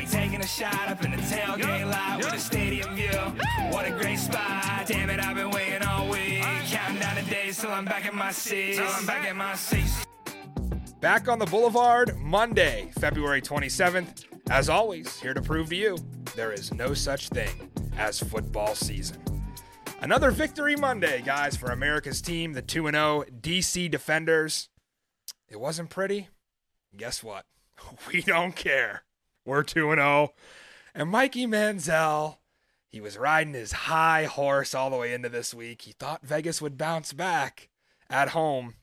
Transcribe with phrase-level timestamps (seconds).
[0.00, 3.18] we taking a shot up in the tailgate lot with a stadium view.
[3.70, 4.86] What a great spot.
[4.86, 6.42] Damn it, I've been waiting all week.
[6.68, 8.76] Counting down the days till I'm back in my seat.
[8.76, 9.90] Till I'm back in my seat.
[11.00, 14.24] Back on the Boulevard, Monday, February 27th.
[14.50, 15.98] As always, here to prove to you
[16.34, 19.18] there is no such thing as football season.
[20.00, 24.70] Another victory Monday, guys, for America's team, the 2 0 DC Defenders.
[25.48, 26.28] It wasn't pretty.
[26.96, 27.44] Guess what?
[28.12, 29.02] We don't care.
[29.44, 30.34] We're 2 0.
[30.94, 32.38] And Mikey Manziel,
[32.88, 35.82] he was riding his high horse all the way into this week.
[35.82, 37.68] He thought Vegas would bounce back
[38.08, 38.74] at home.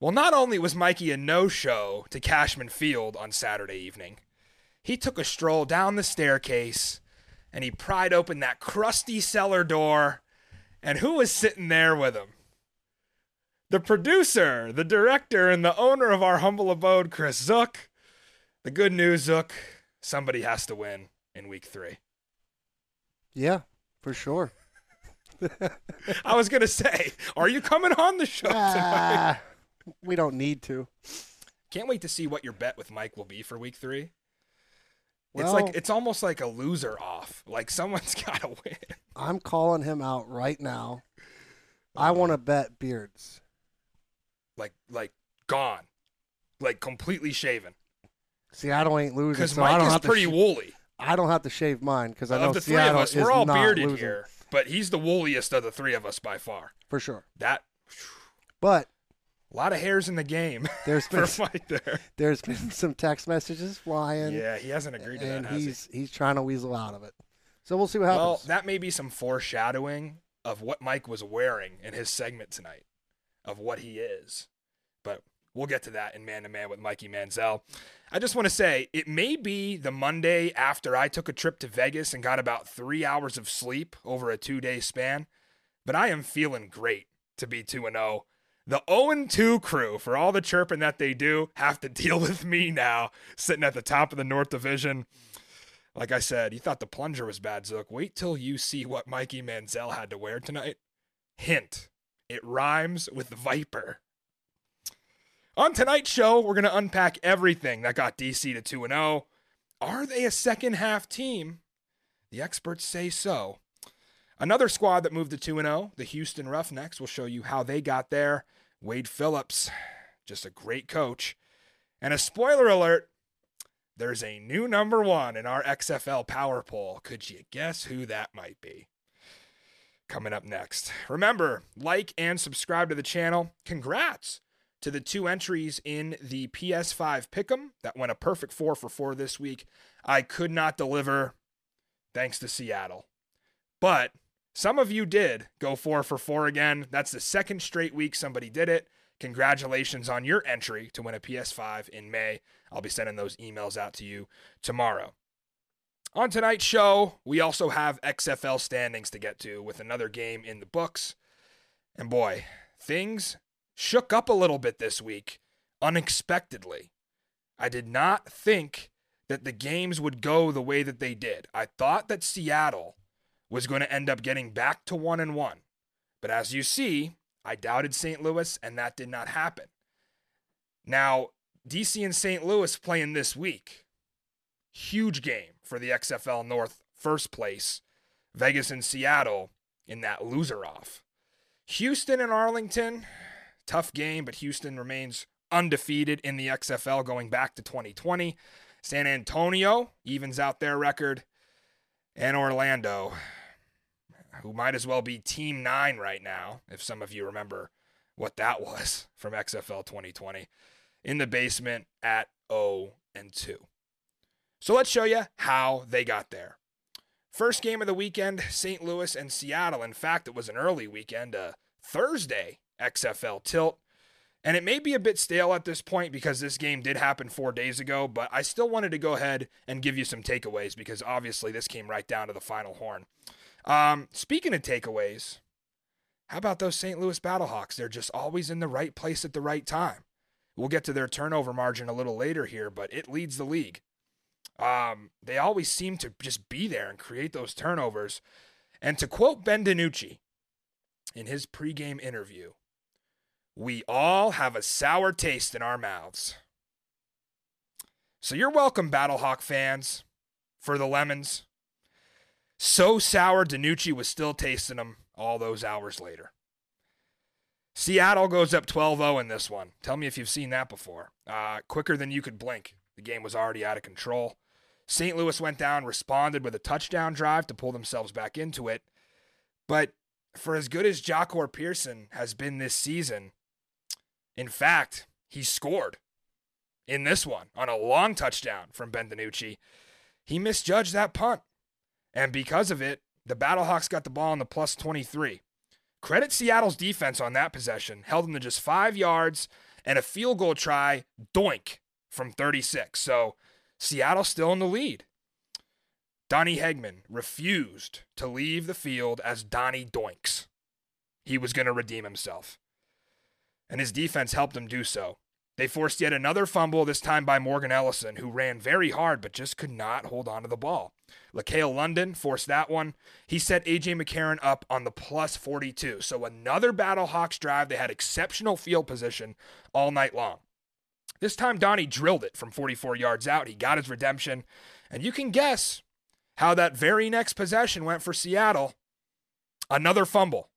[0.00, 4.16] Well, not only was Mikey a no show to Cashman Field on Saturday evening,
[4.82, 7.00] he took a stroll down the staircase
[7.52, 10.22] and he pried open that crusty cellar door.
[10.82, 12.28] And who was sitting there with him?
[13.68, 17.89] The producer, the director, and the owner of our humble abode, Chris Zook.
[18.62, 19.54] The good news, Zook,
[20.02, 21.98] somebody has to win in week three.
[23.32, 23.60] Yeah,
[24.02, 24.52] for sure.
[26.24, 28.60] I was going to say, are you coming on the show tonight?
[28.84, 29.40] Ah,
[30.04, 30.88] we don't need to.
[31.70, 34.10] Can't wait to see what your bet with Mike will be for week three.
[35.34, 37.42] it's like it's almost like a loser off.
[37.46, 38.76] Like someone's got to win.
[39.16, 41.02] I'm calling him out right now.
[41.96, 43.40] I want to bet beards.
[44.58, 45.12] Like like
[45.46, 45.84] gone,
[46.60, 47.74] like completely shaven.
[48.52, 50.56] Seattle ain't losing, Because so I Mike don't is pretty sh- wool
[50.98, 53.14] I don't have to shave mine because I know Of the three Seattle of us,
[53.16, 56.04] is we're all not bearded losing, here, but he's the wooliest of the three of
[56.04, 56.72] us by far.
[56.88, 57.24] for sure.
[57.38, 57.62] That
[58.60, 58.88] But
[59.52, 62.00] a lot of hairs in the game there's for been there.
[62.18, 65.66] there's been some text messages flying, Yeah, he hasn't agreed to and that, has he?
[65.68, 67.14] he's he's trying to weasel out of it.
[67.62, 68.20] So we'll see what happens.
[68.20, 72.84] Well, that may be some foreshadowing of what Mike was wearing in his segment tonight,
[73.44, 74.48] of what he is.
[75.54, 77.62] We'll get to that in Man to Man with Mikey Manziel.
[78.12, 81.58] I just want to say it may be the Monday after I took a trip
[81.60, 85.26] to Vegas and got about three hours of sleep over a two day span,
[85.84, 87.06] but I am feeling great
[87.38, 88.26] to be 2 0.
[88.66, 92.44] The 0 2 crew, for all the chirping that they do, have to deal with
[92.44, 95.06] me now, sitting at the top of the North Division.
[95.94, 97.90] Like I said, you thought the plunger was bad, Zook.
[97.90, 100.76] Wait till you see what Mikey Manziel had to wear tonight.
[101.36, 101.88] Hint,
[102.28, 103.98] it rhymes with Viper.
[105.56, 109.26] On tonight's show, we're going to unpack everything that got DC to 2 0.
[109.80, 111.60] Are they a second half team?
[112.30, 113.58] The experts say so.
[114.38, 117.80] Another squad that moved to 2 0, the Houston Roughnecks, will show you how they
[117.80, 118.44] got there.
[118.80, 119.70] Wade Phillips,
[120.24, 121.36] just a great coach.
[122.00, 123.08] And a spoiler alert
[123.96, 127.00] there's a new number one in our XFL power poll.
[127.02, 128.86] Could you guess who that might be?
[130.08, 130.90] Coming up next.
[131.06, 133.52] Remember, like and subscribe to the channel.
[133.66, 134.40] Congrats
[134.82, 139.14] to the two entries in the PS5 Pick'em that went a perfect four for four
[139.14, 139.66] this week.
[140.04, 141.34] I could not deliver
[142.14, 143.06] thanks to Seattle.
[143.80, 144.12] But
[144.54, 146.86] some of you did go four for four again.
[146.90, 148.88] That's the second straight week somebody did it.
[149.18, 152.40] Congratulations on your entry to win a PS5 in May.
[152.72, 154.28] I'll be sending those emails out to you
[154.62, 155.12] tomorrow.
[156.14, 160.58] On tonight's show, we also have XFL standings to get to with another game in
[160.58, 161.14] the books.
[161.96, 162.46] And boy,
[162.80, 163.36] things
[163.80, 165.40] shook up a little bit this week
[165.80, 166.92] unexpectedly.
[167.58, 168.90] I did not think
[169.30, 171.46] that the games would go the way that they did.
[171.54, 172.96] I thought that Seattle
[173.48, 175.58] was going to end up getting back to 1 and 1.
[176.20, 178.22] But as you see, I doubted St.
[178.22, 179.66] Louis and that did not happen.
[180.84, 181.28] Now,
[181.66, 182.44] DC and St.
[182.44, 183.86] Louis playing this week.
[184.74, 187.80] Huge game for the XFL North first place.
[188.36, 189.50] Vegas and Seattle
[189.88, 191.02] in that loser off.
[191.66, 193.06] Houston and Arlington,
[193.70, 198.36] tough game, but Houston remains undefeated in the XFL going back to 2020.
[198.82, 201.22] San Antonio evens out their record.
[202.16, 203.12] And Orlando,
[204.42, 207.70] who might as well be Team 9 right now, if some of you remember
[208.16, 210.48] what that was from XFL 2020,
[211.04, 213.56] in the basement at 0 and 2.
[214.58, 216.56] So let's show you how they got there.
[217.30, 218.82] First game of the weekend, St.
[218.82, 219.84] Louis and Seattle.
[219.84, 223.78] In fact, it was an early weekend, a Thursday XFL tilt.
[224.42, 227.28] And it may be a bit stale at this point because this game did happen
[227.28, 230.74] four days ago, but I still wanted to go ahead and give you some takeaways
[230.74, 233.04] because obviously this came right down to the final horn.
[233.66, 235.40] Um, speaking of takeaways,
[236.28, 236.98] how about those St.
[236.98, 237.74] Louis Battlehawks?
[237.74, 240.04] They're just always in the right place at the right time.
[240.56, 243.82] We'll get to their turnover margin a little later here, but it leads the league.
[244.58, 248.20] Um, they always seem to just be there and create those turnovers.
[248.80, 250.18] And to quote Ben DiNucci
[251.14, 252.52] in his pregame interview,
[253.56, 256.36] we all have a sour taste in our mouths.
[258.20, 260.04] So you're welcome, Battlehawk fans.
[260.58, 261.44] for the Lemons.
[262.58, 266.32] So sour, DiNucci was still tasting them all those hours later.
[267.74, 269.70] Seattle goes up 12 0 in this one.
[269.82, 271.12] Tell me if you've seen that before.
[271.26, 272.74] Uh, quicker than you could blink.
[272.96, 274.36] The game was already out of control.
[274.86, 275.16] St.
[275.16, 278.82] Louis went down, responded with a touchdown drive to pull themselves back into it.
[279.66, 279.92] But
[280.36, 283.32] for as good as Jahcour Pearson has been this season,
[284.40, 285.98] in fact, he scored
[286.88, 289.58] in this one on a long touchdown from Ben DiNucci.
[290.24, 291.42] He misjudged that punt.
[292.14, 295.42] And because of it, the Battlehawks got the ball on the plus 23.
[296.00, 299.46] Credit Seattle's defense on that possession, held them to just five yards
[299.84, 301.04] and a field goal try,
[301.34, 302.98] doink, from 36.
[302.98, 303.34] So
[303.78, 305.04] Seattle still in the lead.
[306.30, 310.46] Donnie Hageman refused to leave the field as Donnie Doinks.
[311.26, 312.58] He was going to redeem himself.
[313.70, 315.16] And his defense helped him do so.
[315.56, 319.32] They forced yet another fumble, this time by Morgan Ellison, who ran very hard but
[319.32, 320.92] just could not hold on to the ball.
[321.34, 322.94] LaCale London forced that one.
[323.26, 323.94] He set A.J.
[323.94, 326.00] McCarron up on the plus 42.
[326.00, 327.68] So another Battlehawks drive.
[327.68, 329.34] They had exceptional field position
[329.72, 330.38] all night long.
[331.20, 333.46] This time, Donnie drilled it from 44 yards out.
[333.46, 334.44] He got his redemption.
[334.90, 335.82] And you can guess
[336.38, 338.72] how that very next possession went for Seattle.
[339.68, 340.49] Another fumble.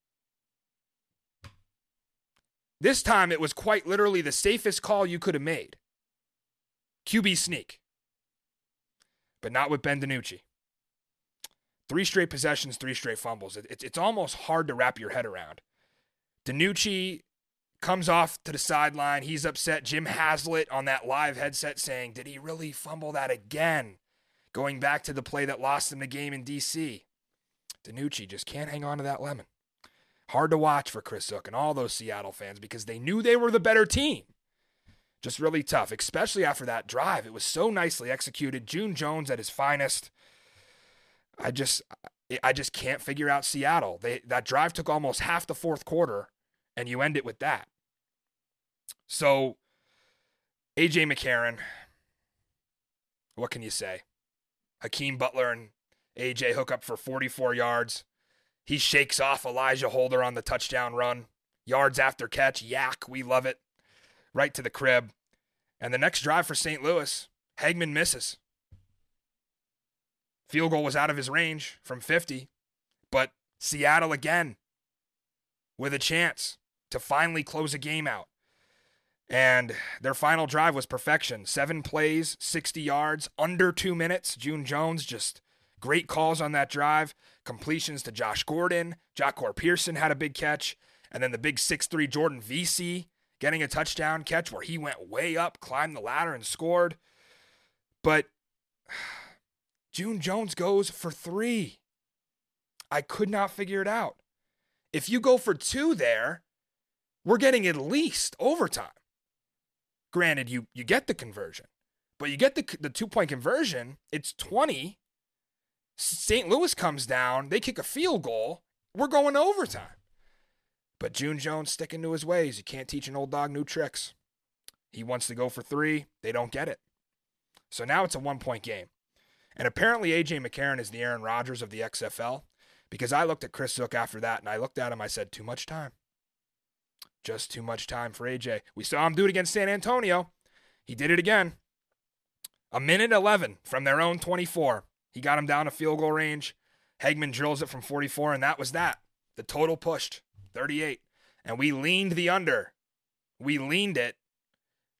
[2.83, 5.77] This time, it was quite literally the safest call you could have made.
[7.05, 7.79] QB sneak.
[9.41, 10.41] But not with Ben DiNucci.
[11.87, 13.55] Three straight possessions, three straight fumbles.
[13.55, 15.61] It's, it's almost hard to wrap your head around.
[16.45, 17.21] DiNucci
[17.81, 19.23] comes off to the sideline.
[19.23, 19.85] He's upset.
[19.85, 23.95] Jim Haslett on that live headset saying, Did he really fumble that again?
[24.51, 27.05] Going back to the play that lost him the game in D.C.
[27.87, 29.45] DiNucci just can't hang on to that lemon.
[30.33, 33.35] Hard to watch for Chris Zook and all those Seattle fans because they knew they
[33.35, 34.23] were the better team.
[35.21, 37.27] Just really tough, especially after that drive.
[37.27, 38.65] It was so nicely executed.
[38.65, 40.09] June Jones at his finest.
[41.37, 41.83] I just
[42.41, 43.99] I just can't figure out Seattle.
[44.01, 46.29] They that drive took almost half the fourth quarter
[46.75, 47.67] and you end it with that.
[49.05, 49.57] So,
[50.75, 51.59] AJ McCarron,
[53.35, 54.01] what can you say?
[54.81, 55.69] Hakeem Butler and
[56.17, 58.03] AJ hook up for 44 yards.
[58.65, 61.25] He shakes off Elijah Holder on the touchdown run.
[61.65, 63.59] Yards after catch, yak, we love it.
[64.33, 65.11] Right to the crib.
[65.79, 66.81] And the next drive for St.
[66.81, 67.27] Louis,
[67.59, 68.37] Hageman misses.
[70.49, 72.47] Field goal was out of his range from 50,
[73.11, 74.55] but Seattle again
[75.77, 76.57] with a chance
[76.91, 78.27] to finally close a game out.
[79.29, 81.45] And their final drive was perfection.
[81.45, 84.35] Seven plays, 60 yards, under two minutes.
[84.35, 85.41] June Jones just
[85.83, 87.13] great calls on that drive.
[87.43, 88.95] Completions to Josh Gordon.
[89.19, 90.77] Jahcour Pearson had a big catch.
[91.11, 93.07] And then the big 6'3 Jordan Veasy
[93.41, 96.95] getting a touchdown catch where he went way up, climbed the ladder, and scored.
[98.01, 98.27] But
[99.91, 101.79] June Jones goes for three.
[102.89, 104.15] I could not figure it out.
[104.93, 106.43] If you go for two there,
[107.25, 108.87] we're getting at least overtime.
[110.13, 111.65] Granted, you you get the conversion,
[112.19, 113.97] but you get the the two point conversion.
[114.11, 114.99] It's twenty.
[115.95, 116.49] St.
[116.49, 117.49] Louis comes down.
[117.49, 118.63] They kick a field goal.
[118.95, 119.97] We're going overtime.
[120.99, 122.57] But June Jones sticking to his ways.
[122.57, 124.13] You can't teach an old dog new tricks.
[124.91, 126.05] He wants to go for three.
[126.21, 126.79] They don't get it.
[127.69, 128.85] So now it's a one point game.
[129.55, 132.43] And apparently, AJ McCarron is the Aaron Rodgers of the XFL
[132.89, 135.01] because I looked at Chris Zook after that and I looked at him.
[135.01, 135.91] I said, too much time.
[137.23, 138.61] Just too much time for AJ.
[138.75, 140.31] We saw him do it against San Antonio.
[140.85, 141.53] He did it again.
[142.71, 144.83] A minute 11 from their own 24.
[145.13, 146.55] He got him down to field goal range.
[147.01, 148.99] Hageman drills it from 44, and that was that.
[149.37, 150.21] The total pushed
[150.53, 151.01] 38.
[151.45, 152.73] And we leaned the under.
[153.39, 154.15] We leaned it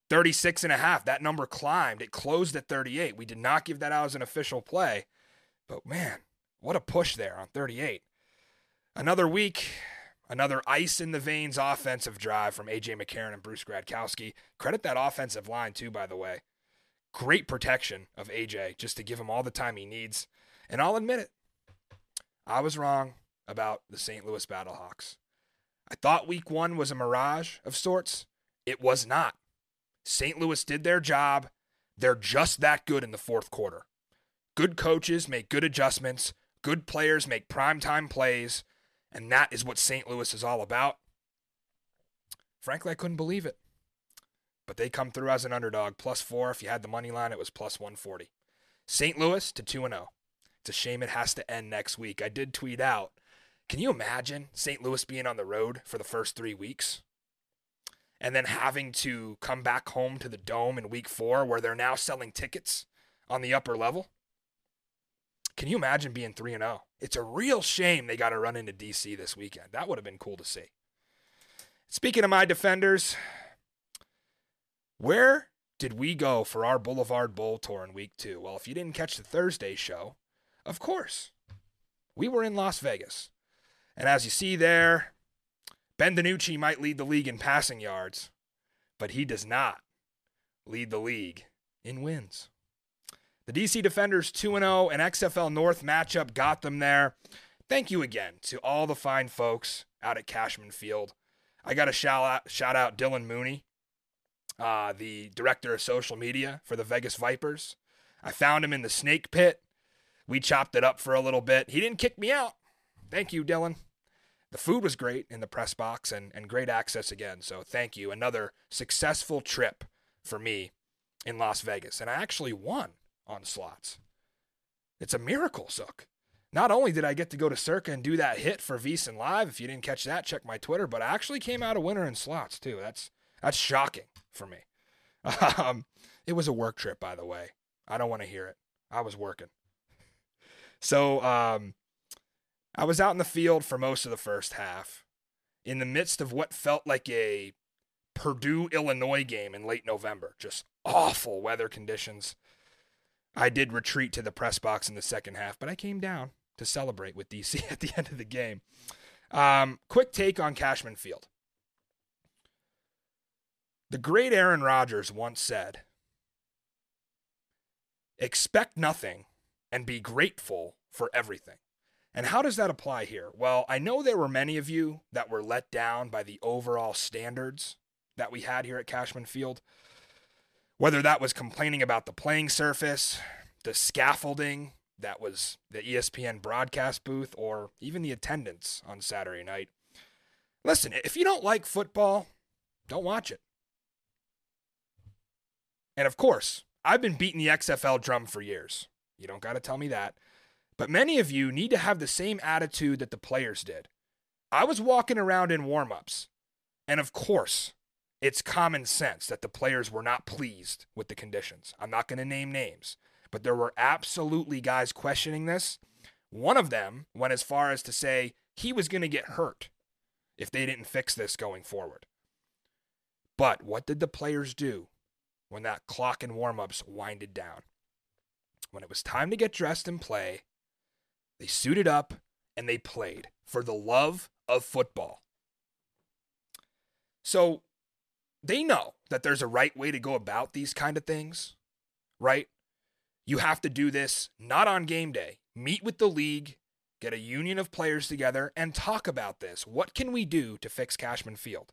[0.09, 1.05] 36 and a half.
[1.05, 2.01] That number climbed.
[2.01, 3.15] It closed at 38.
[3.15, 5.05] We did not give that out as an official play.
[5.67, 6.19] But man,
[6.59, 8.01] what a push there on 38.
[8.95, 9.69] Another week,
[10.29, 12.95] Another ice in the veins offensive drive from A.J.
[12.95, 14.33] McCarron and Bruce Gradkowski.
[14.57, 16.39] Credit that offensive line, too, by the way.
[17.13, 18.75] Great protection of A.J.
[18.77, 20.27] just to give him all the time he needs.
[20.69, 21.29] And I'll admit it,
[22.45, 23.13] I was wrong
[23.47, 24.25] about the St.
[24.25, 25.17] Louis Battlehawks.
[25.89, 28.25] I thought week one was a mirage of sorts.
[28.65, 29.35] It was not.
[30.03, 30.39] St.
[30.39, 31.49] Louis did their job.
[31.97, 33.85] They're just that good in the fourth quarter.
[34.55, 36.33] Good coaches make good adjustments.
[36.61, 38.63] Good players make primetime plays.
[39.11, 40.09] And that is what St.
[40.09, 40.97] Louis is all about.
[42.59, 43.57] Frankly, I couldn't believe it.
[44.65, 46.51] But they come through as an underdog, plus four.
[46.51, 48.29] If you had the money line, it was plus 140.
[48.85, 49.17] St.
[49.17, 50.09] Louis to 2 0.
[50.61, 52.21] It's a shame it has to end next week.
[52.21, 53.11] I did tweet out.
[53.67, 54.81] Can you imagine St.
[54.81, 57.01] Louis being on the road for the first three weeks?
[58.21, 61.75] And then having to come back home to the dome in week four where they're
[61.75, 62.85] now selling tickets
[63.29, 64.07] on the upper level?
[65.57, 66.83] Can you imagine being 3 and 0?
[66.99, 69.67] It's a real shame they got to run into DC this weekend.
[69.71, 70.71] That would have been cool to see.
[71.89, 73.15] Speaking of my defenders,
[75.03, 78.39] where did we go for our Boulevard Bowl tour in week 2?
[78.39, 80.15] Well, if you didn't catch the Thursday show,
[80.65, 81.31] of course,
[82.15, 83.29] we were in Las Vegas.
[83.97, 85.13] And as you see there,
[85.99, 88.29] Ben DiNucci might lead the league in passing yards,
[88.97, 89.79] but he does not
[90.65, 91.45] lead the league
[91.83, 92.49] in wins.
[93.45, 97.17] The DC Defenders 2 0 and oh, XFL North matchup got them there.
[97.67, 101.13] Thank you again to all the fine folks out at Cashman Field.
[101.65, 103.65] I got to shout out, shout out Dylan Mooney,
[104.59, 107.75] uh, the director of social media for the Vegas Vipers.
[108.23, 109.61] I found him in the snake pit.
[110.27, 111.69] We chopped it up for a little bit.
[111.69, 112.53] He didn't kick me out.
[113.11, 113.75] Thank you, Dylan.
[114.51, 117.41] The food was great in the press box and, and great access again.
[117.41, 118.11] So thank you.
[118.11, 119.83] Another successful trip
[120.23, 120.71] for me
[121.25, 121.99] in Las Vegas.
[121.99, 122.91] And I actually won
[123.27, 123.97] on slots.
[124.99, 126.07] It's a miracle, Zook.
[126.53, 129.17] Not only did I get to go to Circa and do that hit for VSiN
[129.17, 131.81] Live, if you didn't catch that, check my Twitter, but I actually came out a
[131.81, 132.77] winner in slots too.
[132.79, 133.09] That's
[133.43, 134.57] that's shocking for me.
[135.57, 135.85] Um,
[136.25, 137.49] it was a work trip, by the way.
[137.87, 138.57] I don't want to hear it.
[138.91, 139.47] I was working.
[140.81, 141.75] So um,
[142.75, 145.05] I was out in the field for most of the first half
[145.63, 147.53] in the midst of what felt like a
[148.13, 150.35] Purdue Illinois game in late November.
[150.39, 152.35] Just awful weather conditions.
[153.35, 156.31] I did retreat to the press box in the second half, but I came down
[156.57, 158.61] to celebrate with DC at the end of the game.
[159.31, 161.27] Um, quick take on Cashman Field.
[163.93, 165.81] The great Aaron Rodgers once said,
[168.17, 169.25] Expect nothing
[169.71, 171.57] and be grateful for everything.
[172.11, 173.29] And how does that apply here?
[173.37, 176.95] Well, I know there were many of you that were let down by the overall
[176.95, 177.75] standards
[178.17, 179.61] that we had here at Cashman Field.
[180.79, 183.19] Whether that was complaining about the playing surface,
[183.63, 189.69] the scaffolding that was the ESPN broadcast booth, or even the attendance on Saturday night.
[190.65, 192.25] Listen, if you don't like football,
[192.87, 193.39] don't watch it.
[195.95, 198.87] And of course, I've been beating the XFL drum for years.
[199.17, 200.15] You don't got to tell me that.
[200.77, 203.87] But many of you need to have the same attitude that the players did.
[204.51, 206.27] I was walking around in warm-ups,
[206.87, 207.73] and of course,
[208.21, 211.73] it's common sense that the players were not pleased with the conditions.
[211.79, 212.97] I'm not going to name names,
[213.31, 215.79] but there were absolutely guys questioning this.
[216.29, 219.69] One of them went as far as to say he was going to get hurt
[220.37, 222.05] if they didn't fix this going forward.
[223.37, 224.87] But what did the players do
[225.53, 227.61] when that clock and warm-ups winded down?
[228.71, 230.41] When it was time to get dressed and play,
[231.39, 232.15] they suited up
[232.57, 235.21] and they played for the love of football.
[237.23, 237.61] So
[238.43, 241.55] they know that there's a right way to go about these kind of things,
[242.19, 242.47] right?
[243.25, 245.37] You have to do this not on game day.
[245.55, 246.57] Meet with the league,
[246.99, 249.65] get a union of players together, and talk about this.
[249.67, 251.71] What can we do to fix Cashman Field?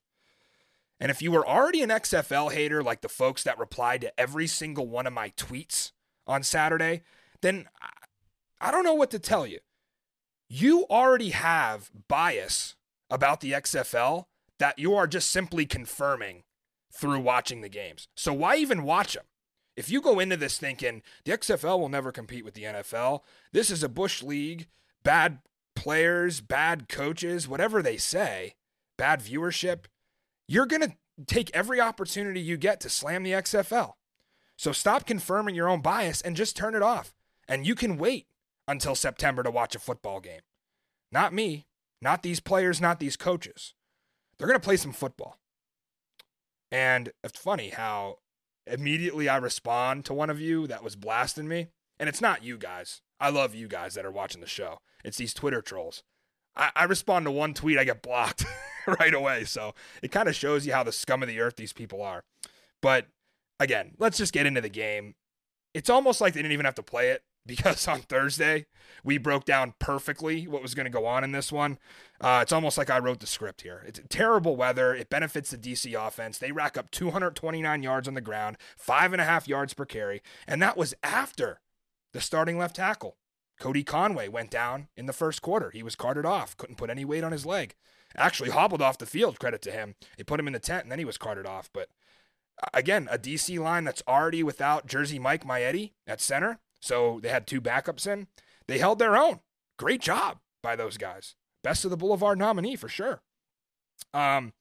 [1.01, 4.47] And if you were already an XFL hater like the folks that replied to every
[4.47, 5.93] single one of my tweets
[6.27, 7.03] on Saturday,
[7.41, 7.69] then
[8.61, 9.61] I don't know what to tell you.
[10.49, 12.75] You already have bias
[13.09, 14.27] about the XFL
[14.59, 16.43] that you are just simply confirming
[16.93, 18.09] through watching the games.
[18.15, 19.25] So why even watch them?
[19.77, 23.21] If you go into this thinking the XFL will never compete with the NFL,
[23.53, 24.67] this is a Bush league,
[25.03, 25.39] bad
[25.75, 28.57] players, bad coaches, whatever they say,
[28.99, 29.85] bad viewership,
[30.51, 33.93] you're going to take every opportunity you get to slam the XFL.
[34.57, 37.15] So stop confirming your own bias and just turn it off.
[37.47, 38.27] And you can wait
[38.67, 40.41] until September to watch a football game.
[41.13, 41.67] Not me,
[42.03, 43.75] not these players, not these coaches.
[44.37, 45.39] They're going to play some football.
[46.73, 48.19] And it's funny how
[48.67, 51.69] immediately I respond to one of you that was blasting me.
[52.01, 53.03] And it's not you guys.
[53.21, 54.81] I love you guys that are watching the show.
[55.05, 56.03] It's these Twitter trolls.
[56.57, 58.45] I, I respond to one tweet, I get blocked
[59.01, 59.45] right away.
[59.45, 62.25] So it kind of shows you how the scum of the earth these people are.
[62.81, 63.07] But
[63.59, 65.15] again, let's just get into the game.
[65.75, 68.67] It's almost like they didn't even have to play it because on Thursday
[69.03, 71.79] we broke down perfectly what was going to go on in this one.
[72.21, 73.83] Uh, it's almost like I wrote the script here.
[73.87, 74.95] It's terrible weather.
[74.95, 76.39] It benefits the DC offense.
[76.39, 80.23] They rack up 229 yards on the ground, five and a half yards per carry,
[80.47, 81.61] and that was after
[82.13, 83.17] the starting left tackle.
[83.59, 85.71] Cody Conway went down in the first quarter.
[85.71, 87.75] He was carted off, couldn't put any weight on his leg.
[88.17, 89.95] Actually hobbled off the field, credit to him.
[90.17, 91.71] They put him in the tent and then he was carted off.
[91.73, 91.89] But
[92.75, 96.59] again, a DC line that's already without Jersey Mike Maietti at center.
[96.81, 98.27] So they had two backups in.
[98.67, 99.41] They held their own.
[99.79, 101.35] Great job by those guys.
[101.63, 103.23] Best of the Boulevard nominee for sure.
[104.15, 104.55] Um,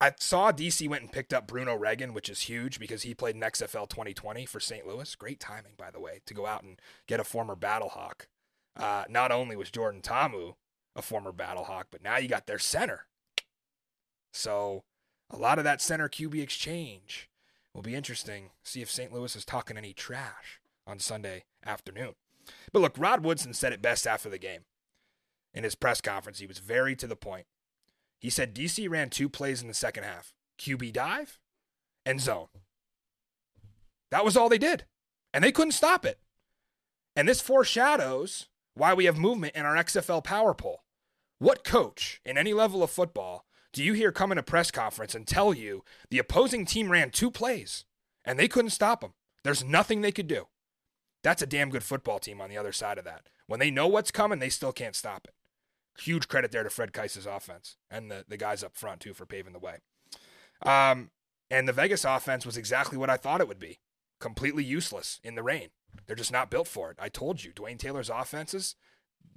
[0.00, 3.36] I saw DC went and picked up Bruno Reagan, which is huge because he played
[3.36, 4.86] in XFL 2020 for St.
[4.86, 5.14] Louis.
[5.14, 8.26] Great timing, by the way, to go out and get a former Battlehawk.
[8.76, 10.54] Uh, not only was Jordan Ta'amu
[10.94, 13.06] a former Battlehawk, but now you got their center.
[14.32, 14.84] So
[15.30, 17.28] a lot of that center QB exchange
[17.74, 18.50] will be interesting.
[18.62, 19.12] See if St.
[19.12, 22.14] Louis is talking any trash on Sunday afternoon.
[22.72, 24.62] But look, Rod Woodson said it best after the game.
[25.54, 27.46] In his press conference, he was very to the point.
[28.18, 31.38] He said DC ran two plays in the second half QB dive
[32.06, 32.48] and zone.
[34.10, 34.84] That was all they did.
[35.34, 36.18] And they couldn't stop it.
[37.16, 40.82] And this foreshadows why we have movement in our XFL power poll.
[41.38, 45.14] What coach in any level of football do you hear come in a press conference
[45.14, 47.84] and tell you the opposing team ran two plays
[48.24, 49.14] and they couldn't stop them?
[49.44, 50.48] There's nothing they could do.
[51.22, 53.28] That's a damn good football team on the other side of that.
[53.46, 55.34] When they know what's coming, they still can't stop it.
[56.02, 59.26] Huge credit there to Fred Kaiss's offense and the, the guys up front, too, for
[59.26, 59.78] paving the way.
[60.64, 61.10] Um,
[61.50, 63.78] and the Vegas offense was exactly what I thought it would be
[64.20, 65.68] completely useless in the rain.
[66.06, 66.96] They're just not built for it.
[67.00, 68.76] I told you, Dwayne Taylor's offenses,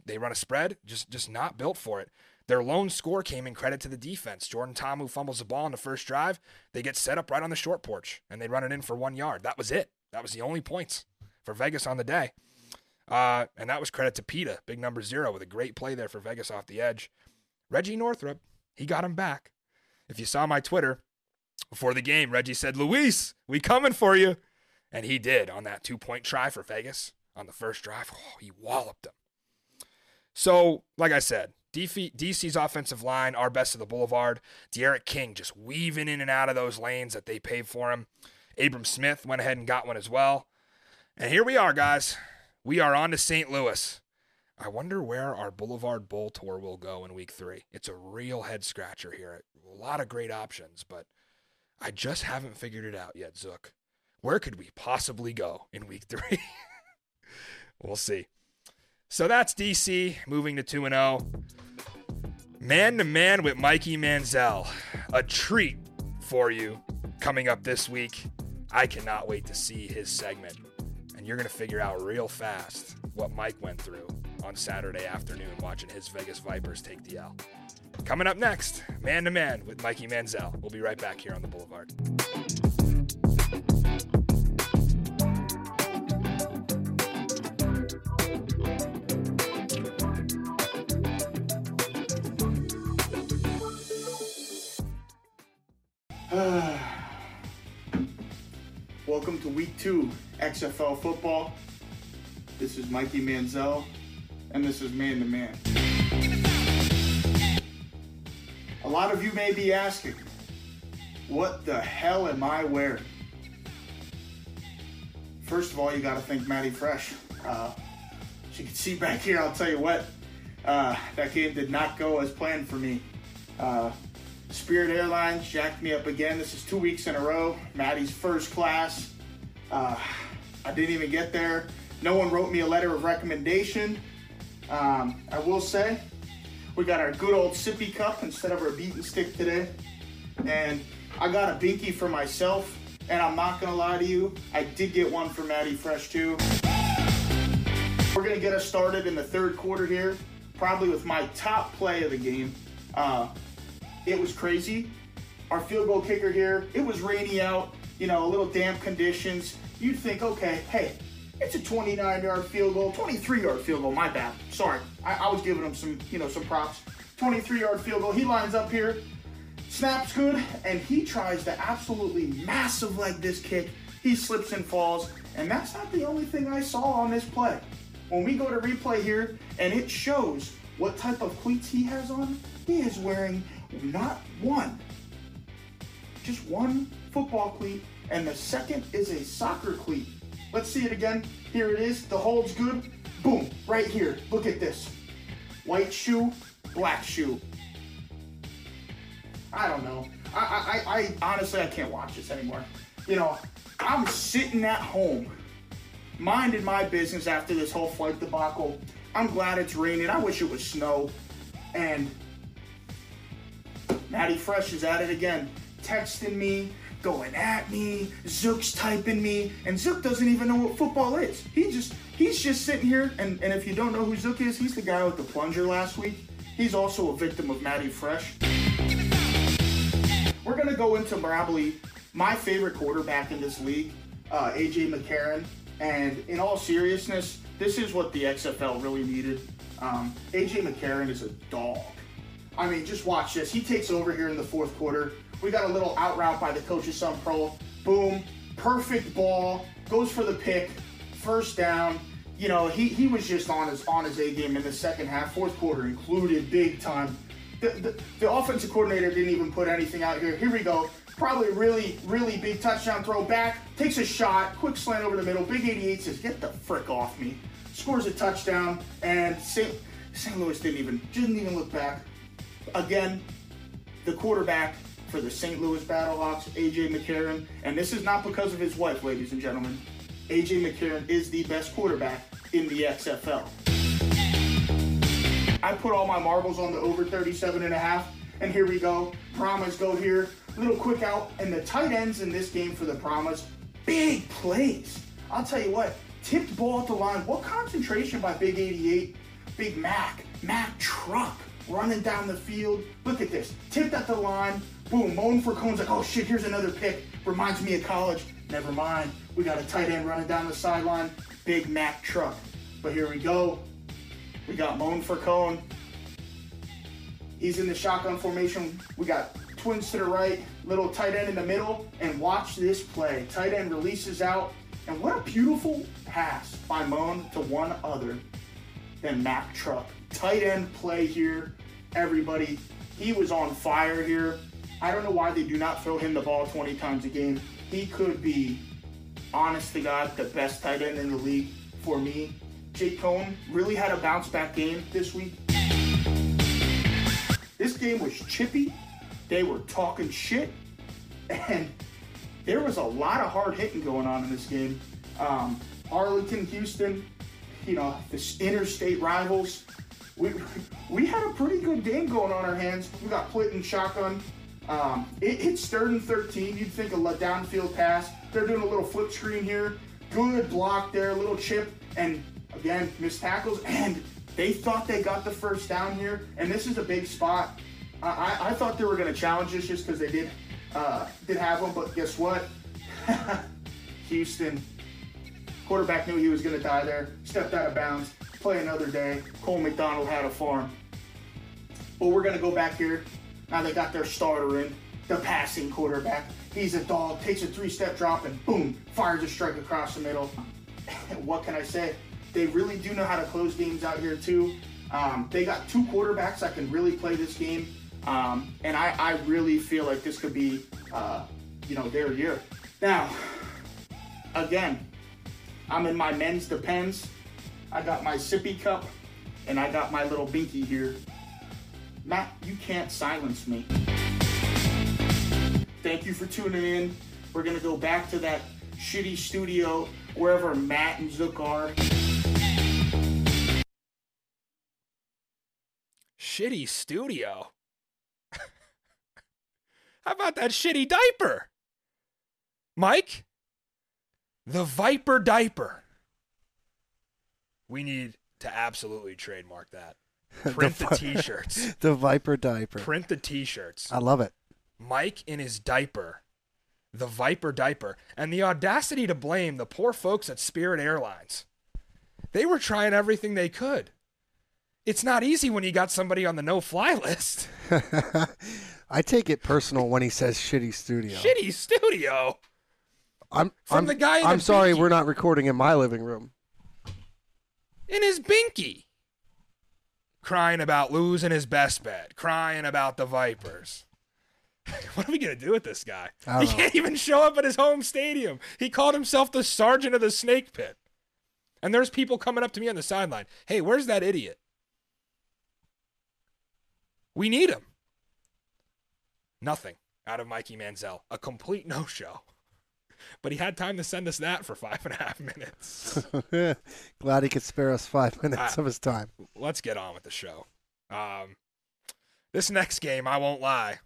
[0.06, 2.10] they run a spread, just just not built for it.
[2.48, 4.48] Their lone score came in credit to the defense.
[4.48, 6.40] Jordan Ta'amu fumbles the ball in the first drive.
[6.74, 8.96] They get set up right on the short porch and they run it in for
[8.96, 9.42] one yard.
[9.44, 9.90] That was it.
[10.12, 11.06] That was the only points
[11.44, 12.34] for Vegas on the day.
[13.08, 16.10] Uh, and that was credit to PETA, big number zero, with a great play there
[16.10, 17.12] for Vegas off the edge.
[17.70, 18.40] Reggie Northrup,
[18.76, 19.52] he got him back.
[20.08, 21.00] If you saw my Twitter
[21.70, 24.38] before the game, Reggie said, Luis, we coming for you.
[24.96, 28.10] And he did on that two point try for Vegas on the first drive.
[28.14, 29.12] Oh, he walloped them.
[30.34, 34.40] So, like I said, DC's offensive line, our best of the boulevard.
[34.72, 38.08] D'Eriq King just weaving in and out of those lanes that they paved for him.
[38.58, 40.48] Abram Smith went ahead and got one as well.
[41.18, 42.16] And here we are, guys.
[42.64, 43.52] We are on to St.
[43.52, 44.00] Louis.
[44.58, 47.66] I wonder where our Boulevard Bowl tour will go in week three.
[47.74, 49.44] It's a real head scratcher here.
[49.70, 51.06] A lot of great options, but
[51.82, 53.74] I just haven't figured it out yet, Zook.
[54.26, 56.40] Where could we possibly go in week three?
[57.84, 58.26] we'll see.
[59.08, 61.20] So that's DC moving to 2 0.
[62.60, 64.68] Man to man with Mikey Manziel.
[65.14, 65.78] A treat
[66.22, 66.80] for you
[67.20, 68.26] coming up this week.
[68.72, 70.58] I cannot wait to see his segment.
[71.16, 74.08] And you're going to figure out real fast what Mike went through
[74.44, 77.36] on Saturday afternoon watching his Vegas Vipers take the L.
[78.06, 80.60] Coming up next, man to man with Mikey Manziel.
[80.62, 81.94] We'll be right back here on the Boulevard.
[99.08, 101.54] Welcome to week two XFL football.
[102.60, 103.86] This is Mikey Manziel,
[104.52, 105.58] and this is Man to Man.
[108.84, 110.16] A lot of you may be asking,
[111.30, 113.06] what the hell am I wearing?
[115.44, 117.14] First of all, you got to thank Maddie Fresh.
[117.46, 117.72] Uh,
[118.52, 120.06] as you can see back here, I'll tell you what,
[120.66, 123.02] uh, that game did not go as planned for me.
[123.58, 123.92] Uh,
[124.56, 126.38] Spirit Airlines jacked me up again.
[126.38, 127.58] This is two weeks in a row.
[127.76, 129.14] Maddie's first class.
[129.70, 129.96] Uh,
[130.64, 131.68] I didn't even get there.
[132.02, 134.00] No one wrote me a letter of recommendation.
[134.70, 136.00] Um, I will say,
[136.76, 139.68] we got our good old sippy cup instead of our beaten stick today.
[140.46, 140.82] And
[141.20, 142.76] I got a binky for myself.
[143.10, 146.38] And I'm not gonna lie to you, I did get one for Maddie Fresh too.
[148.16, 150.18] We're gonna get us started in the third quarter here,
[150.58, 152.56] probably with my top play of the game.
[152.96, 153.28] Uh,
[154.06, 154.90] it was crazy.
[155.52, 159.58] Our field goal kicker here, it was rainy out, you know, a little damp conditions.
[159.80, 160.98] You'd think, okay, hey,
[161.42, 164.34] it's a 29 yard field goal, 23 yard field goal, my bad.
[164.52, 164.80] Sorry.
[165.04, 166.82] I, I was giving him some, you know, some props.
[167.18, 168.12] 23 yard field goal.
[168.12, 168.98] He lines up here,
[169.70, 173.70] snaps good, and he tries to absolutely massive leg this kick.
[174.04, 177.60] He slips and falls, and that's not the only thing I saw on this play.
[178.10, 182.12] When we go to replay here, and it shows what type of cleats he has
[182.12, 183.44] on, he is wearing
[183.84, 184.80] not one,
[186.24, 190.08] just one football cleat, and the second is a soccer cleat.
[190.54, 191.24] Let's see it again.
[191.52, 192.06] Here it is.
[192.06, 192.92] The hold's good.
[193.24, 194.18] Boom, right here.
[194.32, 194.90] Look at this.
[195.66, 196.32] White shoe,
[196.74, 197.40] black shoe.
[199.52, 200.08] I don't know.
[200.36, 202.64] I, I, I honestly, I can't watch this anymore.
[203.08, 203.38] You know,
[203.80, 205.32] I'm sitting at home,
[206.20, 208.80] minding my business after this whole flight debacle.
[209.14, 210.10] I'm glad it's raining.
[210.10, 211.10] I wish it was snow.
[211.74, 212.12] And
[214.10, 215.50] Maddie Fresh is at it again,
[215.82, 216.72] texting me,
[217.02, 218.12] going at me.
[218.26, 221.44] Zook's typing me, and Zook doesn't even know what football is.
[221.54, 224.58] He just he's just sitting here, and, and if you don't know who Zook is,
[224.58, 226.28] he's the guy with the plunger last week.
[226.58, 228.36] He's also a victim of Maddie Fresh.
[230.46, 231.76] we're gonna go into probably
[232.14, 233.92] my favorite quarterback in this league,
[234.32, 235.44] uh, AJ McCarron.
[235.80, 239.42] And in all seriousness, this is what the XFL really needed.
[239.80, 241.80] Um, AJ McCarron is a dog.
[242.58, 243.52] I mean, just watch this.
[243.52, 245.14] He takes over here in the fourth quarter.
[245.42, 247.54] We got a little out route by the coach's son pro.
[247.84, 248.24] Boom,
[248.56, 250.72] perfect ball, goes for the pick,
[251.14, 252.00] first down.
[252.38, 255.08] You know, he, he was just on his on his A game in the second
[255.08, 257.18] half, fourth quarter included, big time.
[257.62, 260.36] The, the, the offensive coordinator didn't even put anything out here.
[260.36, 260.90] Here we go.
[261.16, 265.44] Probably really, really big touchdown throw back, takes a shot, quick slant over the middle.
[265.44, 267.38] Big 88 says, Get the frick off me.
[267.74, 269.74] Scores a touchdown, and St.
[270.14, 270.38] St.
[270.38, 272.02] Louis didn't even didn't even look back.
[272.74, 273.22] Again,
[274.06, 274.76] the quarterback
[275.10, 275.62] for the St.
[275.62, 279.78] Louis Battlehawks, AJ McCarron, and this is not because of his wife, ladies and gentlemen.
[280.30, 283.48] AJ McCarron is the best quarterback in the XFL.
[285.64, 288.80] I put all my marbles on the over 37 and a half, and here we
[288.80, 289.14] go.
[289.36, 292.96] Brahmas go here, little quick out, and the tight ends in this game for the
[292.96, 293.48] Brahmas,
[293.86, 295.00] big plays.
[295.32, 297.26] I'll tell you what, tipped ball at the line.
[297.26, 299.16] What concentration by Big 88,
[299.58, 302.84] Big Mac, Mac truck running down the field.
[303.04, 304.62] Look at this, tipped at the line.
[304.90, 307.04] Boom, Moan for Cone's like, oh shit, here's another pick.
[307.26, 308.24] Reminds me of college.
[308.50, 309.12] Never mind.
[309.36, 311.10] We got a tight end running down the sideline.
[311.44, 312.36] Big Mac truck.
[312.82, 313.60] But here we go.
[314.48, 315.62] We got Moan for Cone.
[317.40, 318.80] He's in the shotgun formation.
[318.98, 322.84] We got twins to the right, little tight end in the middle, and watch this
[322.84, 323.26] play.
[323.32, 324.54] Tight end releases out,
[324.88, 328.18] and what a beautiful pass by Moan to one other
[329.02, 329.88] than Mac Truck.
[330.16, 331.52] Tight end play here,
[331.94, 332.58] everybody.
[332.98, 334.40] He was on fire here.
[334.82, 337.42] I don't know why they do not throw him the ball 20 times a game.
[337.70, 338.58] He could be,
[339.34, 341.50] honest to God, the best tight end in the league
[341.84, 342.34] for me.
[342.72, 345.34] Jack Coan really had a bounce back game this week.
[347.58, 348.74] This game was chippy.
[349.28, 350.50] They were talking shit.
[351.30, 351.70] And
[352.46, 354.80] there was a lot of hard hitting going on in this game.
[355.20, 355.60] Um,
[355.92, 357.06] Arlington, Houston,
[357.68, 359.66] you know, this interstate rivals.
[360.18, 360.34] We,
[360.90, 362.90] we had a pretty good game going on our hands.
[363.04, 364.22] We got Clinton shotgun.
[364.70, 366.58] Um, it hits third and 13.
[366.58, 368.10] You'd think a downfield pass.
[368.32, 369.74] They're doing a little flip screen here.
[370.12, 372.24] Good block there, a little chip, and
[372.54, 373.62] again, missed tackles.
[373.66, 374.02] And
[374.36, 376.28] they thought they got the first down here.
[376.38, 377.60] And this is a big spot.
[378.02, 380.30] I, I, I thought they were going to challenge this just because they did
[380.74, 382.44] uh, did have them, but guess what?
[384.10, 384.62] Houston
[385.68, 387.10] quarterback knew he was going to die there.
[387.24, 388.14] Stepped out of bounds.
[388.46, 389.24] Play another day.
[389.42, 390.70] Cole McDonald had a farm.
[391.98, 393.04] But we're going to go back here.
[393.50, 394.76] Now they got their starter in,
[395.08, 396.30] the passing quarterback.
[396.54, 400.02] He's a dog, takes a three step drop, and boom, fires a strike across the
[400.02, 400.28] middle.
[401.24, 401.96] what can I say?
[402.34, 404.54] They really do know how to close games out here, too.
[404.92, 407.74] Um, they got two quarterbacks that can really play this game.
[408.06, 411.26] Um, and I, I, really feel like this could be, uh,
[411.68, 412.40] you know, their year.
[412.80, 413.10] Now,
[414.36, 414.88] again,
[415.68, 417.08] I'm in my men's depends.
[417.76, 418.86] I got my sippy cup,
[419.48, 420.96] and I got my little binky here.
[422.06, 423.66] Matt, you can't silence me.
[425.84, 426.96] Thank you for tuning in.
[427.34, 428.40] We're gonna go back to that
[428.78, 431.72] shitty studio wherever Matt and Zook are.
[436.18, 437.52] Shitty studio.
[440.06, 441.50] How about that shitty diaper?
[442.78, 443.26] Mike?
[444.48, 445.85] The Viper diaper.
[447.68, 449.96] We need to absolutely trademark that.
[450.54, 451.76] Print the, vi- t-shirts.
[451.80, 452.80] the Viper diaper.
[452.80, 453.92] Print the t-shirts.
[453.92, 454.34] I love it.
[454.78, 456.22] Mike in his diaper.
[456.94, 457.98] The Viper diaper.
[458.18, 461.46] And the audacity to blame the poor folks at Spirit Airlines.
[462.34, 463.92] They were trying everything they could.
[464.86, 467.48] It's not easy when you got somebody on the no-fly list.
[468.90, 471.18] I take it personal when he says shitty studio.
[471.18, 472.38] Shitty studio.
[473.32, 474.80] I'm From I'm, the guy I'm the sorry, binky.
[474.80, 476.32] we're not recording in my living room.
[477.88, 478.86] In his binky.
[480.22, 483.86] Crying about losing his best bet, crying about the Vipers.
[484.96, 486.10] what are we going to do with this guy?
[486.26, 486.46] He know.
[486.48, 488.40] can't even show up at his home stadium.
[488.58, 490.78] He called himself the sergeant of the snake pit.
[491.62, 493.26] And there's people coming up to me on the sideline.
[493.46, 494.40] Hey, where's that idiot?
[497.14, 497.62] We need him.
[499.42, 499.76] Nothing
[500.08, 501.02] out of Mikey Manziel.
[501.10, 502.22] A complete no show.
[503.22, 506.06] But he had time to send us that for five and a half minutes.
[507.02, 508.62] Glad he could spare us five minutes Ah.
[508.62, 509.10] of his time.
[509.36, 510.46] let's get on with the show.
[510.90, 511.36] Um,
[512.34, 513.80] this next game, I won't lie,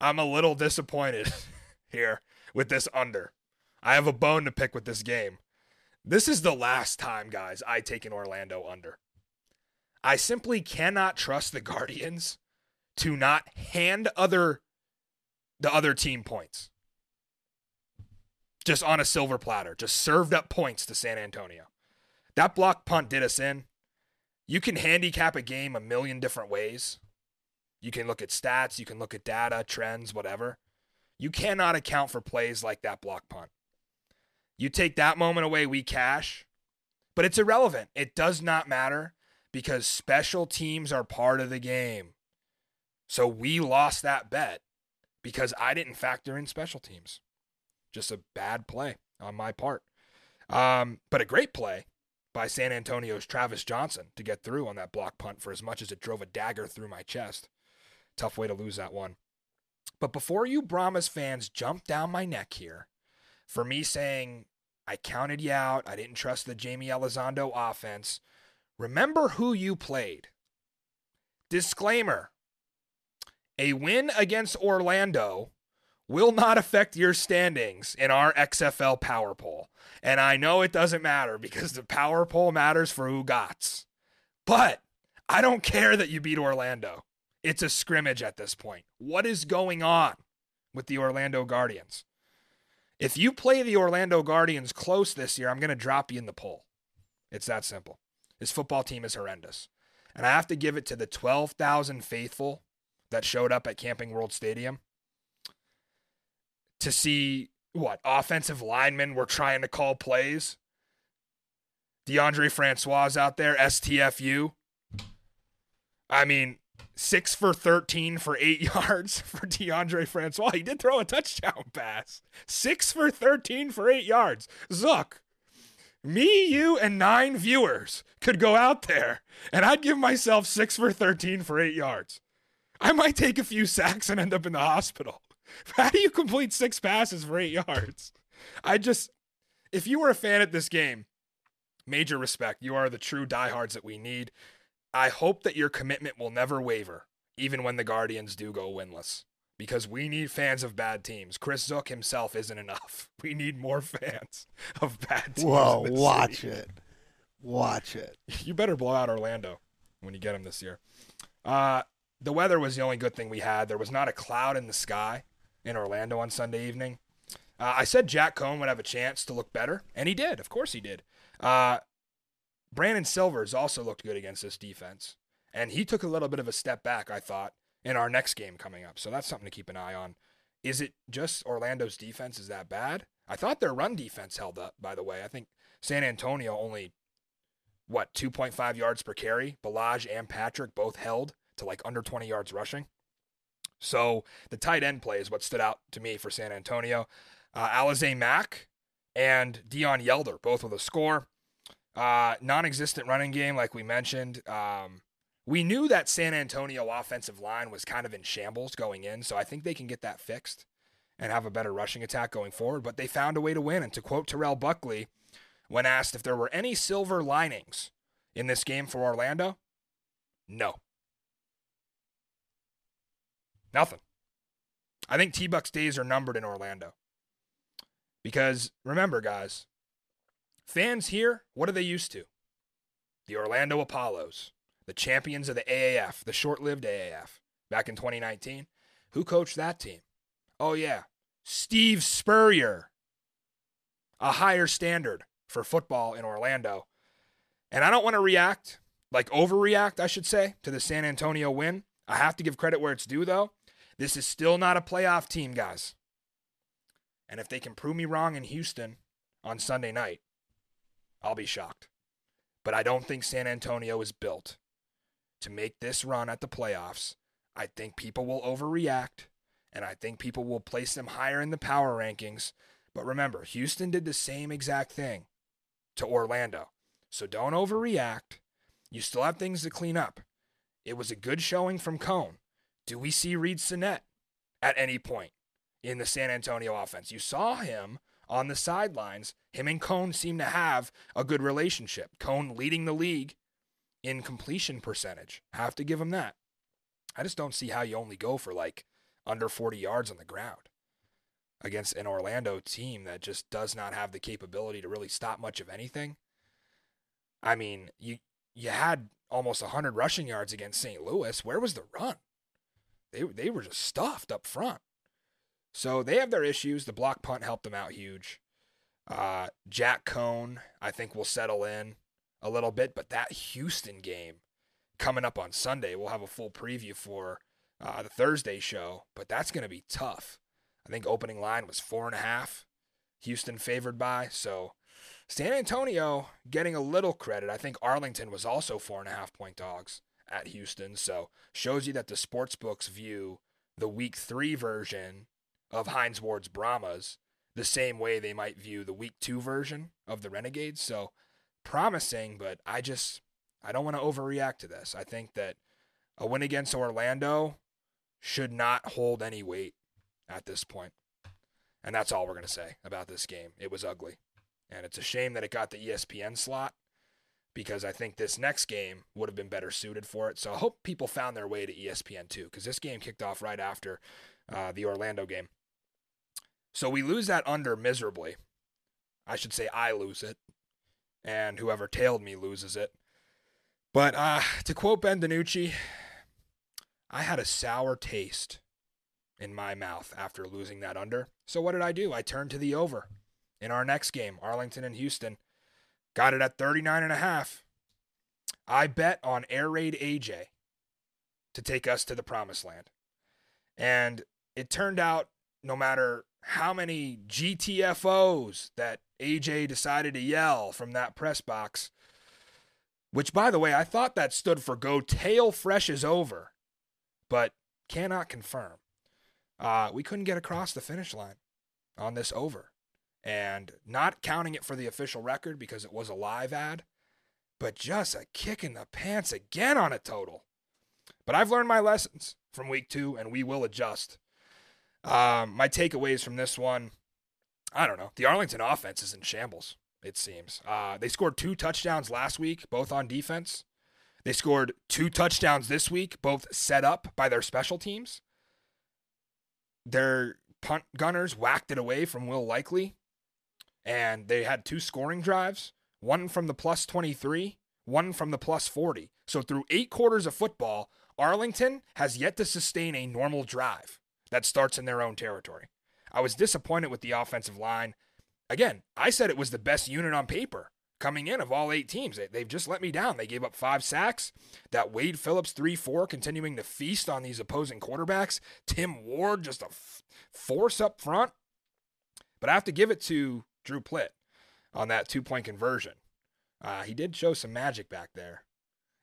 [0.00, 1.32] I'm a little disappointed
[1.90, 2.20] here
[2.54, 3.32] with this under.
[3.82, 5.38] I have a bone to pick with this game.
[6.04, 8.98] This is the last time, guys, I take an Orlando under.
[10.04, 12.38] I simply cannot trust the Guardians
[12.98, 14.60] to not hand other
[15.60, 16.70] the other team points.
[18.68, 21.68] Just on a silver platter, just served up points to San Antonio.
[22.34, 23.64] That block punt did us in.
[24.46, 26.98] You can handicap a game a million different ways.
[27.80, 30.58] You can look at stats, you can look at data, trends, whatever.
[31.18, 33.48] You cannot account for plays like that block punt.
[34.58, 36.44] You take that moment away, we cash,
[37.16, 37.88] but it's irrelevant.
[37.94, 39.14] It does not matter
[39.50, 42.08] because special teams are part of the game.
[43.08, 44.60] So we lost that bet
[45.22, 47.22] because I didn't factor in special teams.
[47.92, 49.82] Just a bad play on my part.
[50.50, 51.86] Um, but a great play
[52.32, 55.82] by San Antonio's Travis Johnson to get through on that block punt for as much
[55.82, 57.48] as it drove a dagger through my chest.
[58.16, 59.16] Tough way to lose that one.
[60.00, 62.86] But before you Brahmas fans jump down my neck here
[63.46, 64.44] for me saying
[64.86, 68.20] I counted you out, I didn't trust the Jamie Elizondo offense,
[68.78, 70.28] remember who you played.
[71.50, 72.30] Disclaimer
[73.58, 75.50] a win against Orlando
[76.08, 79.68] will not affect your standings in our XFL power poll.
[80.02, 83.84] And I know it doesn't matter because the power poll matters for who gots.
[84.46, 84.80] But
[85.28, 87.04] I don't care that you beat Orlando.
[87.42, 88.84] It's a scrimmage at this point.
[88.98, 90.14] What is going on
[90.74, 92.04] with the Orlando Guardians?
[92.98, 96.26] If you play the Orlando Guardians close this year, I'm going to drop you in
[96.26, 96.64] the poll.
[97.30, 97.98] It's that simple.
[98.40, 99.68] This football team is horrendous.
[100.16, 102.62] And I have to give it to the 12,000 faithful
[103.10, 104.80] that showed up at Camping World Stadium
[106.80, 110.56] to see what offensive linemen were trying to call plays.
[112.06, 114.52] Deondre Francois out there, STFU.
[116.10, 116.56] I mean,
[116.96, 120.50] six for 13 for eight yards for Deondre Francois.
[120.52, 122.22] He did throw a touchdown pass.
[122.46, 124.48] Six for 13 for eight yards.
[124.72, 125.20] Zook,
[126.02, 129.20] me, you, and nine viewers could go out there
[129.52, 132.20] and I'd give myself six for 13 for eight yards.
[132.80, 135.20] I might take a few sacks and end up in the hospital.
[135.76, 138.12] How do you complete six passes for eight yards?
[138.62, 139.10] I just,
[139.72, 141.06] if you were a fan at this game,
[141.86, 142.62] major respect.
[142.62, 144.30] You are the true diehards that we need.
[144.94, 147.06] I hope that your commitment will never waver,
[147.36, 149.24] even when the Guardians do go winless,
[149.58, 151.38] because we need fans of bad teams.
[151.38, 153.08] Chris Zook himself isn't enough.
[153.22, 154.46] We need more fans
[154.80, 155.44] of bad teams.
[155.44, 156.48] Whoa, watch city.
[156.56, 156.70] it.
[157.42, 158.16] Watch it.
[158.44, 159.58] You better blow out Orlando
[160.00, 160.78] when you get him this year.
[161.44, 161.82] Uh,
[162.20, 163.66] the weather was the only good thing we had.
[163.66, 165.24] There was not a cloud in the sky
[165.64, 166.98] in Orlando on Sunday evening.
[167.60, 170.38] Uh, I said Jack Coan would have a chance to look better, and he did.
[170.38, 171.02] Of course, he did.
[171.40, 171.78] Uh,
[172.72, 175.16] Brandon Silvers also looked good against this defense,
[175.52, 178.34] and he took a little bit of a step back, I thought, in our next
[178.34, 178.98] game coming up.
[178.98, 180.14] So that's something to keep an eye on.
[180.62, 183.06] Is it just Orlando's defense is that bad?
[183.26, 185.22] I thought their run defense held up, by the way.
[185.24, 185.48] I think
[185.80, 186.92] San Antonio only,
[187.86, 189.56] what, 2.5 yards per carry?
[189.62, 192.86] Ballage and Patrick both held to like under 20 yards rushing.
[193.78, 197.06] So the tight end play is what stood out to me for San Antonio.
[197.54, 198.68] Uh, Alize Mack
[199.14, 201.26] and Deon Yelder, both with a score.
[201.96, 204.42] Uh, non-existent running game, like we mentioned.
[204.48, 205.02] Um,
[205.46, 209.36] we knew that San Antonio offensive line was kind of in shambles going in, so
[209.36, 210.64] I think they can get that fixed
[211.18, 212.82] and have a better rushing attack going forward.
[212.82, 213.82] But they found a way to win.
[213.82, 215.08] And to quote Terrell Buckley,
[215.68, 217.90] when asked if there were any silver linings
[218.34, 219.56] in this game for Orlando,
[220.46, 220.74] no.
[223.78, 224.00] Nothing.
[225.08, 226.94] I think T Buck's days are numbered in Orlando.
[228.24, 229.66] Because remember, guys,
[230.66, 232.24] fans here, what are they used to?
[233.28, 234.50] The Orlando Apollos,
[234.86, 237.38] the champions of the AAF, the short lived AAF,
[237.70, 238.66] back in 2019.
[239.12, 240.00] Who coached that team?
[240.58, 241.02] Oh, yeah,
[241.44, 242.90] Steve Spurrier.
[244.18, 246.88] A higher standard for football in Orlando.
[247.70, 248.80] And I don't want to react,
[249.12, 251.84] like overreact, I should say, to the San Antonio win.
[252.08, 253.52] I have to give credit where it's due, though.
[253.98, 255.94] This is still not a playoff team, guys.
[257.28, 258.96] And if they can prove me wrong in Houston
[259.42, 260.20] on Sunday night,
[261.22, 261.88] I'll be shocked.
[262.64, 264.56] But I don't think San Antonio is built
[265.40, 267.14] to make this run at the playoffs.
[267.56, 269.26] I think people will overreact,
[269.72, 272.52] and I think people will place them higher in the power rankings.
[272.94, 275.26] But remember, Houston did the same exact thing
[275.96, 276.68] to Orlando.
[277.10, 278.38] So don't overreact.
[278.90, 280.20] You still have things to clean up.
[280.84, 282.36] It was a good showing from Coan.
[282.88, 284.00] Do we see Reid Sinnett
[284.62, 285.32] at any point
[285.82, 287.12] in the San Antonio offense?
[287.12, 287.98] You saw him
[288.30, 289.34] on the sidelines.
[289.52, 292.12] Him and Coan seem to have a good relationship.
[292.18, 293.34] Coan leading the league
[294.02, 295.42] in completion percentage.
[295.52, 296.36] Have to give him that.
[297.14, 298.86] I just don't see how you only go for like
[299.26, 300.70] under 40 yards on the ground
[301.60, 305.60] against an Orlando team that just does not have the capability to really stop much
[305.60, 306.16] of anything.
[307.42, 308.16] I mean, you
[308.54, 311.04] you had almost 100 rushing yards against St.
[311.04, 311.44] Louis.
[311.44, 312.14] Where was the run?
[313.12, 314.80] They they were just stuffed up front.
[315.74, 316.84] So they have their issues.
[316.84, 318.40] The block punt helped them out huge.
[319.06, 321.94] Uh, Jack Coan, I think, will settle in
[322.42, 324.36] a little bit, but that Houston game
[324.98, 327.38] coming up on Sunday, we'll have a full preview for
[327.80, 330.38] uh, the Thursday show, but that's going to be tough.
[330.86, 332.66] I think opening line was four and a half.
[333.22, 334.28] Houston favored by.
[334.30, 334.72] So
[335.28, 337.50] San Antonio getting a little credit.
[337.50, 340.96] I think Arlington was also four and a half point dogs at Houston.
[340.96, 343.38] So shows you that the sports books view
[343.76, 345.26] the week three version
[345.70, 347.18] of Hines Ward's Brahmas
[347.54, 350.80] the same way they might view the week two version of the Renegades.
[350.80, 351.10] So
[351.64, 353.20] promising, but I just
[353.62, 354.94] I don't want to overreact to this.
[354.96, 355.56] I think that
[356.16, 357.56] a win against Orlando
[358.20, 359.74] should not hold any weight
[360.28, 360.92] at this point.
[361.84, 363.50] And that's all we're going to say about this game.
[363.58, 364.18] It was ugly.
[364.70, 366.74] And it's a shame that it got the ESPN slot
[367.58, 370.38] because I think this next game would have been better suited for it.
[370.38, 373.42] So I hope people found their way to ESPN too because this game kicked off
[373.42, 373.98] right after
[374.48, 375.48] uh, the Orlando game.
[376.72, 378.36] So we lose that under miserably.
[379.26, 380.36] I should say I lose it,
[381.24, 382.92] and whoever tailed me loses it.
[383.92, 385.72] But uh, to quote Ben DiNucci,
[387.10, 388.60] I had a sour taste
[389.36, 391.26] in my mouth after losing that under.
[391.44, 392.12] So what did I do?
[392.12, 393.08] I turned to the over
[393.60, 395.38] in our next game, Arlington and Houston.
[396.18, 397.62] Got it at 39 and a half.
[398.66, 400.46] I bet on Air Raid AJ
[401.54, 402.90] to take us to the promised land.
[403.76, 404.24] And
[404.56, 405.28] it turned out
[405.62, 411.92] no matter how many GTFOs that AJ decided to yell from that press box,
[413.12, 416.50] which by the way, I thought that stood for go tail fresh is over,
[417.30, 417.52] but
[417.88, 418.78] cannot confirm.
[419.60, 421.36] Uh, we couldn't get across the finish line
[421.96, 422.72] on this over.
[423.24, 426.84] And not counting it for the official record because it was a live ad,
[427.58, 430.44] but just a kick in the pants again on a total.
[431.26, 434.18] But I've learned my lessons from week two, and we will adjust.
[435.04, 436.90] Um, my takeaways from this one
[437.72, 438.10] I don't know.
[438.16, 440.60] The Arlington offense is in shambles, it seems.
[440.66, 443.64] Uh, they scored two touchdowns last week, both on defense.
[444.24, 448.20] They scored two touchdowns this week, both set up by their special teams.
[449.84, 452.96] Their punt gunners whacked it away from Will Likely,
[453.88, 458.68] and they had two scoring drives one from the plus 23, one from the plus
[458.68, 459.10] 40.
[459.26, 463.98] So through eight quarters of football, Arlington has yet to sustain a normal drive
[464.30, 465.66] that starts in their own territory.
[466.12, 467.94] I was disappointed with the offensive line.
[468.48, 470.70] Again, I said it was the best unit on paper
[471.00, 472.18] coming in of all eight teams.
[472.18, 473.16] They, have just let me down.
[473.16, 474.32] They gave up five sacks.
[474.70, 478.38] That Wade Phillips 3 4 continuing to feast on these opposing quarterbacks.
[478.66, 481.32] Tim Ward just a f- force up front.
[482.40, 484.14] But I have to give it to Drew Plitt
[484.72, 485.92] on that two point conversion.
[486.64, 488.44] Uh, he did show some magic back there.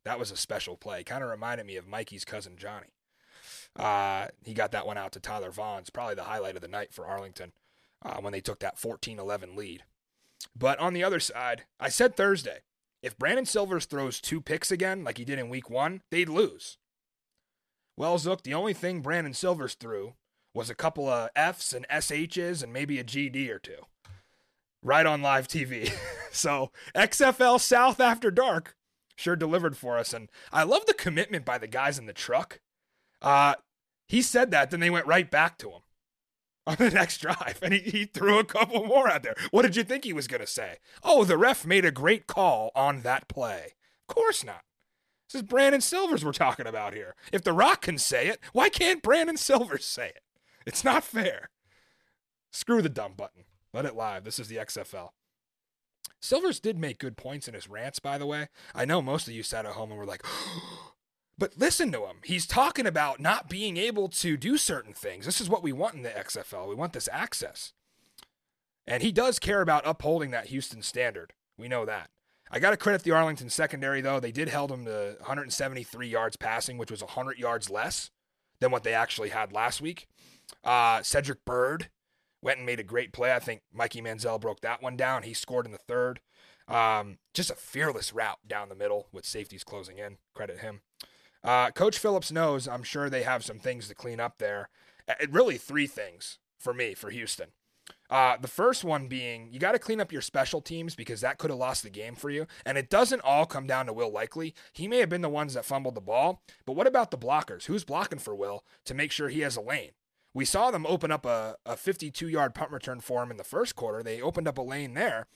[0.04, 1.04] That was a special play.
[1.04, 2.88] Kind of reminded me of Mikey's cousin Johnny.
[3.75, 6.91] Uh, he got that one out to Tyler Vaughns, probably the highlight of the night
[6.91, 7.51] for Arlington
[8.04, 9.84] uh, when they took that 14 11 lead.
[10.58, 12.62] But on the other side, I said Thursday,
[13.04, 16.80] if Brandon Silvers throws two picks again, like he did in week one, they'd lose.
[17.95, 20.15] Well, Zook, the only thing Brandon Silvers threw
[20.56, 23.86] was a couple of F's and SH's and maybe a GD or two.
[24.86, 25.91] Right on live TV.
[26.32, 28.76] so XFL South After Dark
[29.15, 30.13] sure delivered for us.
[30.13, 32.60] And I love the commitment by the guys in the truck.
[33.19, 33.56] Uh,
[34.08, 35.82] he said that, then they went right back to him
[36.67, 39.34] on the next drive, and he, he threw a couple more out there.
[39.50, 40.78] What did you think he was going to say?
[41.04, 43.74] Oh, the ref made a great call on that play.
[44.08, 44.62] Of course not.
[45.28, 47.15] This is Brandon Silvers we're talking about here.
[47.34, 50.21] If The Rock can say it, why can't Brandon Silvers say it?
[50.63, 51.50] It's not fair.
[52.52, 53.45] Screw the dumb button.
[53.76, 54.24] Let it live.
[54.24, 55.10] This is the XFL.
[56.22, 58.48] Silvers did make good points in his rants, by the way.
[58.74, 60.24] I know most of you sat at home and were like,
[61.38, 62.20] But listen to him.
[62.24, 65.26] He's talking about not being able to do certain things.
[65.26, 66.70] This is what we want in the XFL.
[66.70, 67.74] We want this access.
[68.88, 71.34] And he does care about upholding that Houston standard.
[71.58, 72.10] We know that.
[72.50, 74.22] I got to credit the Arlington secondary, though.
[74.22, 78.10] They did held him to 173 yards passing, which was 100 yards less
[78.62, 80.08] than what they actually had last week.
[80.64, 81.90] Uh, Cedric Byrd
[82.46, 83.33] went and made a great play.
[83.33, 85.23] I think Mikey Manziel broke that one down.
[85.23, 86.19] He scored in the third.
[86.67, 90.17] Um, just a fearless route down the middle with safeties closing in.
[90.35, 90.81] Credit him.
[91.43, 94.69] Uh, Coach Phillips knows I'm sure they have some things to clean up there.
[95.08, 97.48] Uh, really, three things for me for Houston.
[98.12, 101.39] Uh, the first one being you got to clean up your special teams because that
[101.39, 102.46] could have lost the game for you.
[102.63, 104.54] And it doesn't all come down to Will Likely.
[104.71, 107.65] He may have been the ones that fumbled the ball, but what about the blockers?
[107.65, 109.91] Who's blocking for Will to make sure he has a lane?
[110.36, 113.44] We saw them open up a, a 52 yard punt return for him in the
[113.44, 114.04] first quarter.
[114.04, 115.27] They opened up a lane there.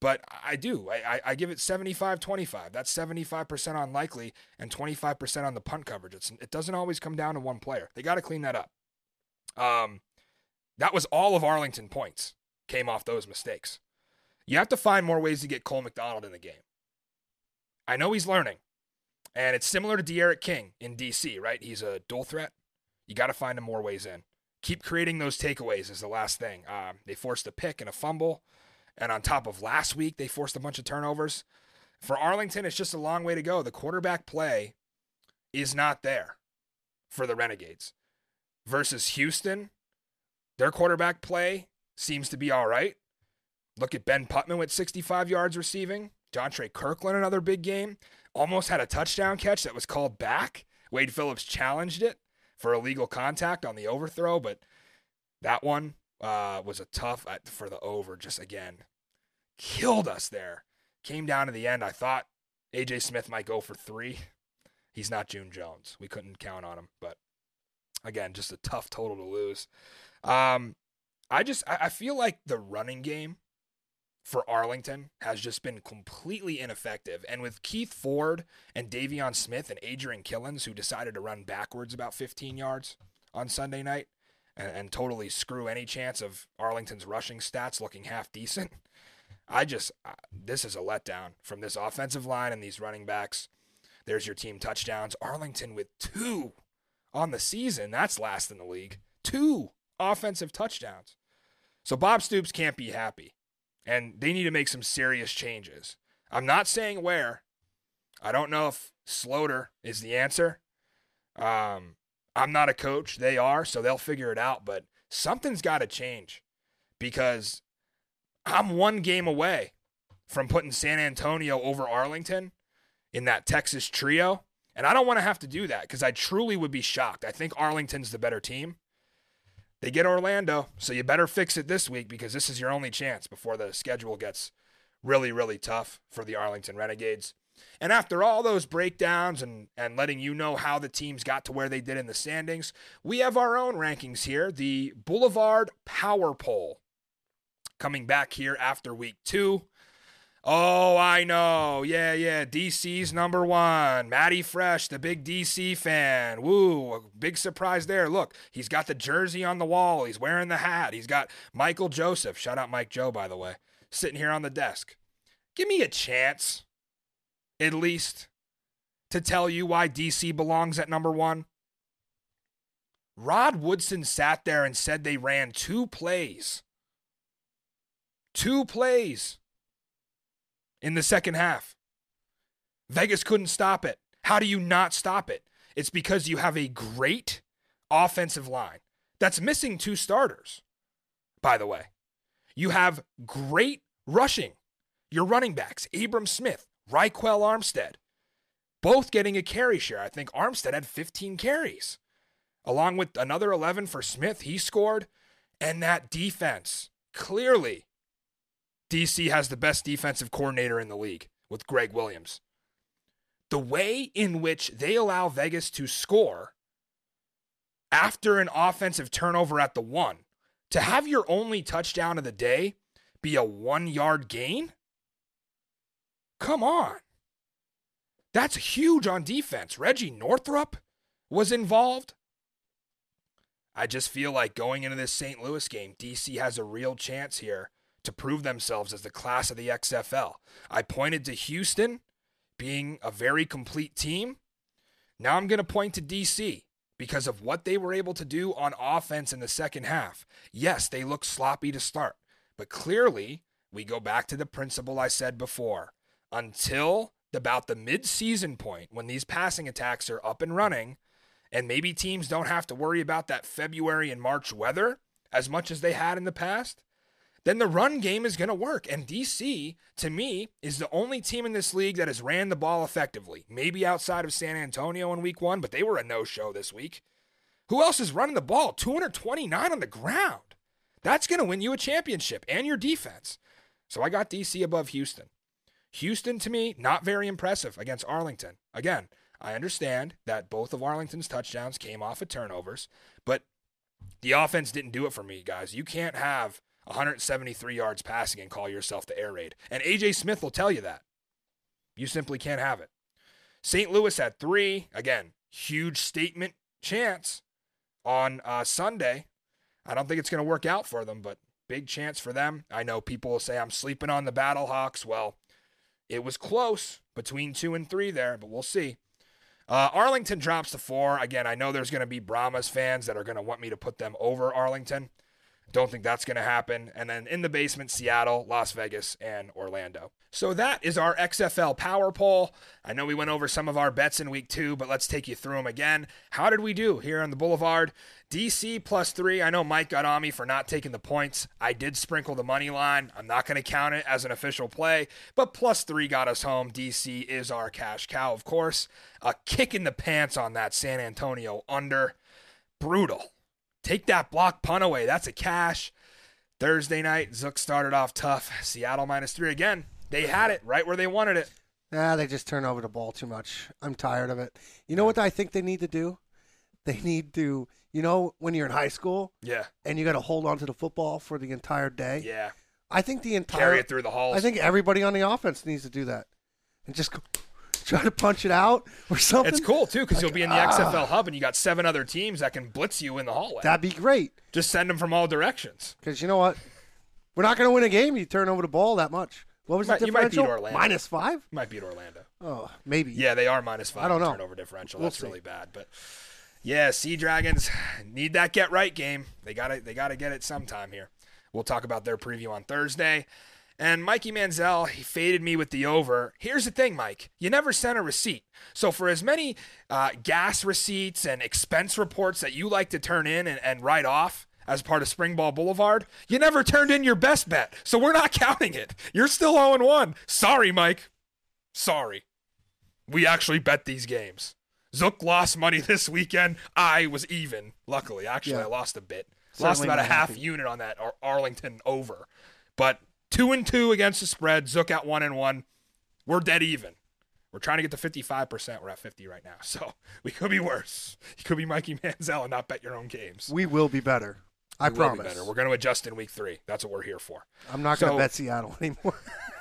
[0.00, 0.90] But I do.
[0.90, 2.72] I, I give it 75 25.
[2.72, 6.14] That's 75% on Likely and 25% on the punt coverage.
[6.14, 7.90] It's, it doesn't always come down to one player.
[7.94, 8.70] They got to clean that up.
[9.56, 10.00] Um,
[10.78, 12.34] That was all of Arlington points
[12.68, 13.78] came off those mistakes.
[14.46, 16.64] You have to find more ways to get Cole McDonald in the game.
[17.86, 18.56] I know he's learning.
[19.34, 21.62] And it's similar to D'Eriq King in DC, right?
[21.62, 22.52] He's a dual threat.
[23.06, 24.24] You got to find him more ways in.
[24.62, 26.62] Keep creating those takeaways is the last thing.
[26.68, 28.42] Um, they forced a pick and a fumble.
[28.96, 31.44] And on top of last week, they forced a bunch of turnovers.
[32.00, 33.62] For Arlington, it's just a long way to go.
[33.62, 34.74] The quarterback play
[35.52, 36.36] is not there
[37.08, 37.92] for the Renegades.
[38.66, 39.70] Versus Houston,
[40.58, 42.94] their quarterback play seems to be all right.
[43.78, 46.10] Look at Ben Putman with 65 yards receiving.
[46.32, 47.96] Jontre Kirkland, another big game.
[48.34, 50.64] Almost had a touchdown catch that was called back.
[50.90, 52.18] Wade Phillips challenged it
[52.62, 54.60] for illegal contact on the overthrow, but
[55.42, 58.16] that one uh, was a tough uh, for the over.
[58.16, 58.78] Just again,
[59.58, 60.64] killed us there.
[61.02, 61.82] Came down to the end.
[61.82, 62.28] I thought
[62.72, 64.20] AJ Smith might go for three.
[64.92, 65.96] He's not June Jones.
[65.98, 67.16] We couldn't count on him, but
[68.04, 69.66] again, just a tough total to lose.
[70.22, 70.76] Um,
[71.28, 73.36] I just I feel like the running game
[74.22, 77.24] for Arlington has just been completely ineffective.
[77.28, 78.44] And with Keith Ford
[78.74, 82.96] and De'Veon Smith and Adrian Killins, who decided to run backwards about 15 yards
[83.34, 84.06] on Sunday night
[84.56, 88.72] and, and totally screw any chance of Arlington's rushing stats looking half decent,
[89.48, 89.90] I just,
[90.32, 93.48] this is a letdown from this offensive line and these running backs.
[94.06, 95.16] There's your team touchdowns.
[95.20, 96.52] Arlington with two
[97.12, 97.90] on the season.
[97.90, 98.98] That's last in the league.
[99.24, 101.16] Two offensive touchdowns.
[101.84, 103.34] So Bob Stoops can't be happy
[103.84, 105.96] and they need to make some serious changes.
[106.30, 107.42] I'm not saying where.
[108.20, 110.60] I don't know if Sloter is the answer.
[111.36, 111.96] Um,
[112.36, 113.18] I'm not a coach.
[113.18, 114.64] They are, so they'll figure it out.
[114.64, 116.42] But something's got to change
[116.98, 117.62] because
[118.46, 119.72] I'm one game away
[120.28, 122.52] from putting San Antonio over Arlington
[123.12, 124.44] in that Texas trio.
[124.74, 127.24] And I don't want to have to do that because I truly would be shocked.
[127.24, 128.76] I think Arlington's the better team.
[129.82, 132.90] They get Orlando, so you better fix it this week because this is your only
[132.90, 134.52] chance before the schedule gets
[135.02, 137.34] really, really tough for the Arlington Renegades.
[137.80, 141.52] And after all those breakdowns and, and letting you know how the teams got to
[141.52, 142.72] where they did in the standings,
[143.02, 146.78] we have our own rankings here the Boulevard Power Poll
[147.80, 149.62] coming back here after week two.
[150.44, 151.84] Oh, I know.
[151.84, 152.44] Yeah, yeah.
[152.44, 154.08] DC's number one.
[154.08, 156.42] Matty Fresh, the big DC fan.
[156.42, 158.08] Woo, big surprise there.
[158.08, 160.04] Look, he's got the jersey on the wall.
[160.04, 160.94] He's wearing the hat.
[160.94, 162.36] He's got Michael Joseph.
[162.36, 163.54] Shout out Mike Joe, by the way,
[163.92, 164.96] sitting here on the desk.
[165.54, 166.64] Give me a chance,
[167.60, 168.26] at least,
[169.10, 171.44] to tell you why DC belongs at number one.
[173.16, 176.64] Rod Woodson sat there and said they ran two plays.
[178.34, 179.38] Two plays
[180.82, 181.74] in the second half.
[182.90, 183.98] Vegas couldn't stop it.
[184.24, 185.42] How do you not stop it?
[185.74, 187.40] It's because you have a great
[187.90, 188.78] offensive line
[189.18, 190.62] that's missing two starters,
[191.40, 191.84] by the way.
[192.54, 194.52] You have great rushing.
[195.10, 197.96] Your running backs, Abram Smith, Ryquell Armstead,
[198.82, 200.00] both getting a carry share.
[200.00, 201.98] I think Armstead had 15 carries,
[202.64, 204.42] along with another 11 for Smith.
[204.42, 205.06] He scored.
[205.60, 207.86] And that defense, clearly,
[208.92, 212.42] DC has the best defensive coordinator in the league with Greg Williams.
[213.48, 216.52] The way in which they allow Vegas to score
[217.90, 220.18] after an offensive turnover at the one,
[220.70, 222.74] to have your only touchdown of the day
[223.22, 224.72] be a one yard gain?
[226.38, 226.96] Come on.
[228.34, 229.78] That's huge on defense.
[229.78, 230.76] Reggie Northrup
[231.30, 232.12] was involved.
[233.74, 235.42] I just feel like going into this St.
[235.42, 237.70] Louis game, DC has a real chance here
[238.04, 240.34] to prove themselves as the class of the XFL.
[240.70, 242.00] I pointed to Houston
[242.58, 244.36] being a very complete team.
[245.18, 246.62] Now I'm going to point to DC
[246.98, 250.24] because of what they were able to do on offense in the second half.
[250.52, 252.16] Yes, they look sloppy to start,
[252.56, 253.42] but clearly
[253.72, 255.92] we go back to the principle I said before.
[256.30, 260.96] Until about the mid-season point when these passing attacks are up and running
[261.50, 264.98] and maybe teams don't have to worry about that February and March weather
[265.32, 266.82] as much as they had in the past,
[267.44, 268.90] then the run game is going to work.
[268.90, 272.56] And DC, to me, is the only team in this league that has ran the
[272.56, 273.44] ball effectively.
[273.48, 276.72] Maybe outside of San Antonio in week one, but they were a no show this
[276.72, 277.02] week.
[277.68, 278.72] Who else is running the ball?
[278.72, 280.54] 229 on the ground.
[281.02, 283.38] That's going to win you a championship and your defense.
[283.88, 285.26] So I got DC above Houston.
[285.92, 288.56] Houston, to me, not very impressive against Arlington.
[288.72, 289.08] Again,
[289.40, 292.88] I understand that both of Arlington's touchdowns came off of turnovers,
[293.26, 293.42] but
[294.22, 295.74] the offense didn't do it for me, guys.
[295.74, 299.54] You can't have 173 yards passing and call yourself the air raid.
[299.70, 301.02] And AJ Smith will tell you that.
[301.96, 302.90] You simply can't have it.
[303.62, 303.90] St.
[303.92, 304.88] Louis had three.
[304.94, 307.42] Again, huge statement chance
[308.04, 309.26] on uh, Sunday.
[309.86, 312.64] I don't think it's going to work out for them, but big chance for them.
[312.70, 315.04] I know people will say I'm sleeping on the Battlehawks.
[315.04, 315.36] Well,
[316.08, 318.96] it was close between two and three there, but we'll see.
[319.68, 321.18] Uh, Arlington drops to four.
[321.18, 323.70] Again, I know there's going to be Brahmas fans that are going to want me
[323.70, 325.10] to put them over Arlington.
[325.72, 326.92] Don't think that's going to happen.
[326.94, 330.12] And then in the basement, Seattle, Las Vegas, and Orlando.
[330.34, 332.54] So that is our XFL power poll.
[332.82, 335.28] I know we went over some of our bets in week two, but let's take
[335.28, 336.06] you through them again.
[336.30, 337.92] How did we do here on the Boulevard?
[338.30, 339.42] DC plus three.
[339.42, 341.48] I know Mike got on me for not taking the points.
[341.60, 343.12] I did sprinkle the money line.
[343.14, 346.42] I'm not going to count it as an official play, but plus three got us
[346.42, 346.70] home.
[346.70, 348.88] DC is our cash cow, of course.
[349.20, 352.14] A kick in the pants on that San Antonio under.
[352.80, 353.31] Brutal.
[353.82, 355.06] Take that block punt away.
[355.06, 355.92] That's a cash.
[356.60, 358.52] Thursday night, Zook started off tough.
[358.62, 359.84] Seattle minus three again.
[360.10, 361.50] They had it right where they wanted it.
[361.90, 363.68] Nah, they just turn over the ball too much.
[363.82, 364.56] I'm tired of it.
[364.86, 366.18] You know what I think they need to do?
[366.86, 369.64] They need to, you know, when you're in high school Yeah.
[369.84, 372.22] and you got to hold on to the football for the entire day.
[372.24, 372.50] Yeah.
[372.90, 374.36] I think the entire Carry it through the halls.
[374.36, 376.26] I think everybody on the offense needs to do that
[376.86, 377.20] and just go,
[377.96, 379.52] try to punch it out or something.
[379.52, 380.70] it's cool too because you'll be in the ah.
[380.70, 383.60] XFL hub and you got seven other teams that can blitz you in the hallway.
[383.62, 385.96] That'd be great Just send them from all directions.
[386.00, 386.56] because you know what?
[387.34, 388.16] We're not going to win a game.
[388.16, 389.46] You turn over the ball that much.
[389.66, 390.54] What was Might- the you might beat differential?
[390.54, 390.78] Orlando.
[390.78, 391.46] Minus five?
[391.50, 392.20] Might beat Orlando.
[392.42, 393.12] Oh, maybe.
[393.12, 394.04] Yeah, they are minus five.
[394.04, 394.32] I don't know.
[394.32, 395.00] Turnover differential.
[395.00, 395.26] We'll That's see.
[395.26, 395.68] really bad.
[395.72, 395.88] But
[396.62, 397.70] yeah, Sea Dragons
[398.04, 399.26] need that get right game.
[399.44, 401.08] They got to they got to get it sometime here.
[401.52, 403.26] We'll talk about their preview on Thursday.
[403.78, 406.34] And Mikey Manziel, he faded me with the over.
[406.38, 407.30] Here's the thing, Mike.
[407.40, 408.44] You never sent a receipt.
[408.74, 409.56] So for as many
[409.90, 414.04] uh, gas receipts and expense reports that you like to turn in and, and write
[414.04, 417.74] off as part of Springball Boulevard, you never turned in your best bet.
[417.82, 418.94] So we're not counting it.
[419.12, 420.14] You're still 0 1.
[420.26, 421.10] Sorry, Mike.
[421.74, 422.24] Sorry.
[423.08, 424.54] We actually bet these games.
[424.94, 426.56] Zook lost money this weekend.
[426.76, 427.72] I was even.
[427.86, 428.64] Luckily, actually, Yeah.
[428.64, 429.26] I lost a bit.
[429.58, 430.40] lost about a half happy.
[430.40, 432.28] unit on that Arlington over,
[432.76, 433.00] but
[433.32, 434.68] two and two against the spread.
[434.68, 435.64] Zook at one and one.
[436.26, 436.92] We're dead even.
[437.52, 438.82] We're trying to get to fifty-five percent.
[438.82, 441.16] We're at fifty right now, so we could be worse.
[441.36, 443.50] You could be Mikey Manziel and not bet your own games.
[443.52, 444.38] We will be better.
[444.80, 445.26] I We will be promise.
[445.34, 445.44] better.
[445.44, 446.58] We're going to adjust in week three.
[446.66, 447.44] That's what we're here for.
[447.72, 449.14] I'm not going to bet Seattle anymore.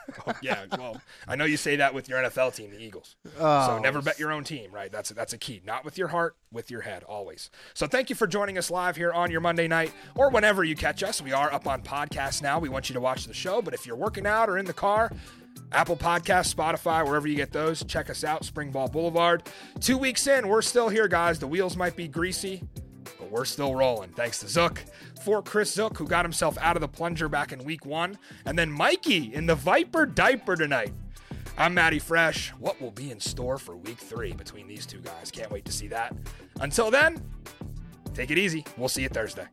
[0.27, 3.15] Oh, yeah, well, I know you say that with your NFL team, the Eagles.
[3.37, 3.79] so Oh.
[3.81, 4.91] never bet your own team, right?
[4.91, 5.61] That's that's a key.
[5.65, 7.49] Not with your heart, with your head, always.
[7.73, 10.75] So thank you for joining us live here on your Monday night or whenever you
[10.75, 11.21] catch us.
[11.21, 12.59] We are up on podcast now.
[12.59, 14.73] We want you to watch the show, but if you're working out or in the
[14.73, 15.11] car,
[15.71, 18.43] Apple Podcasts, Spotify, wherever you get those, check us out.
[18.43, 19.43] Springball Boulevard.
[19.79, 21.39] Two weeks in, we're still here, guys.
[21.39, 22.63] The wheels might be greasy,
[23.17, 24.09] but we're still rolling.
[24.11, 24.83] Thanks to Zook.
[25.21, 28.17] For Chris Zook, who got himself out of the plunger back in week one.
[28.45, 30.93] And then Mikey in the Viper diaper tonight.
[31.57, 32.49] I'm Matty Fresh.
[32.59, 35.29] What will be in store for week three between these two guys?
[35.31, 36.15] Can't wait to see that.
[36.59, 37.21] Until then,
[38.13, 38.65] take it easy.
[38.77, 39.47] We'll see you Thursday.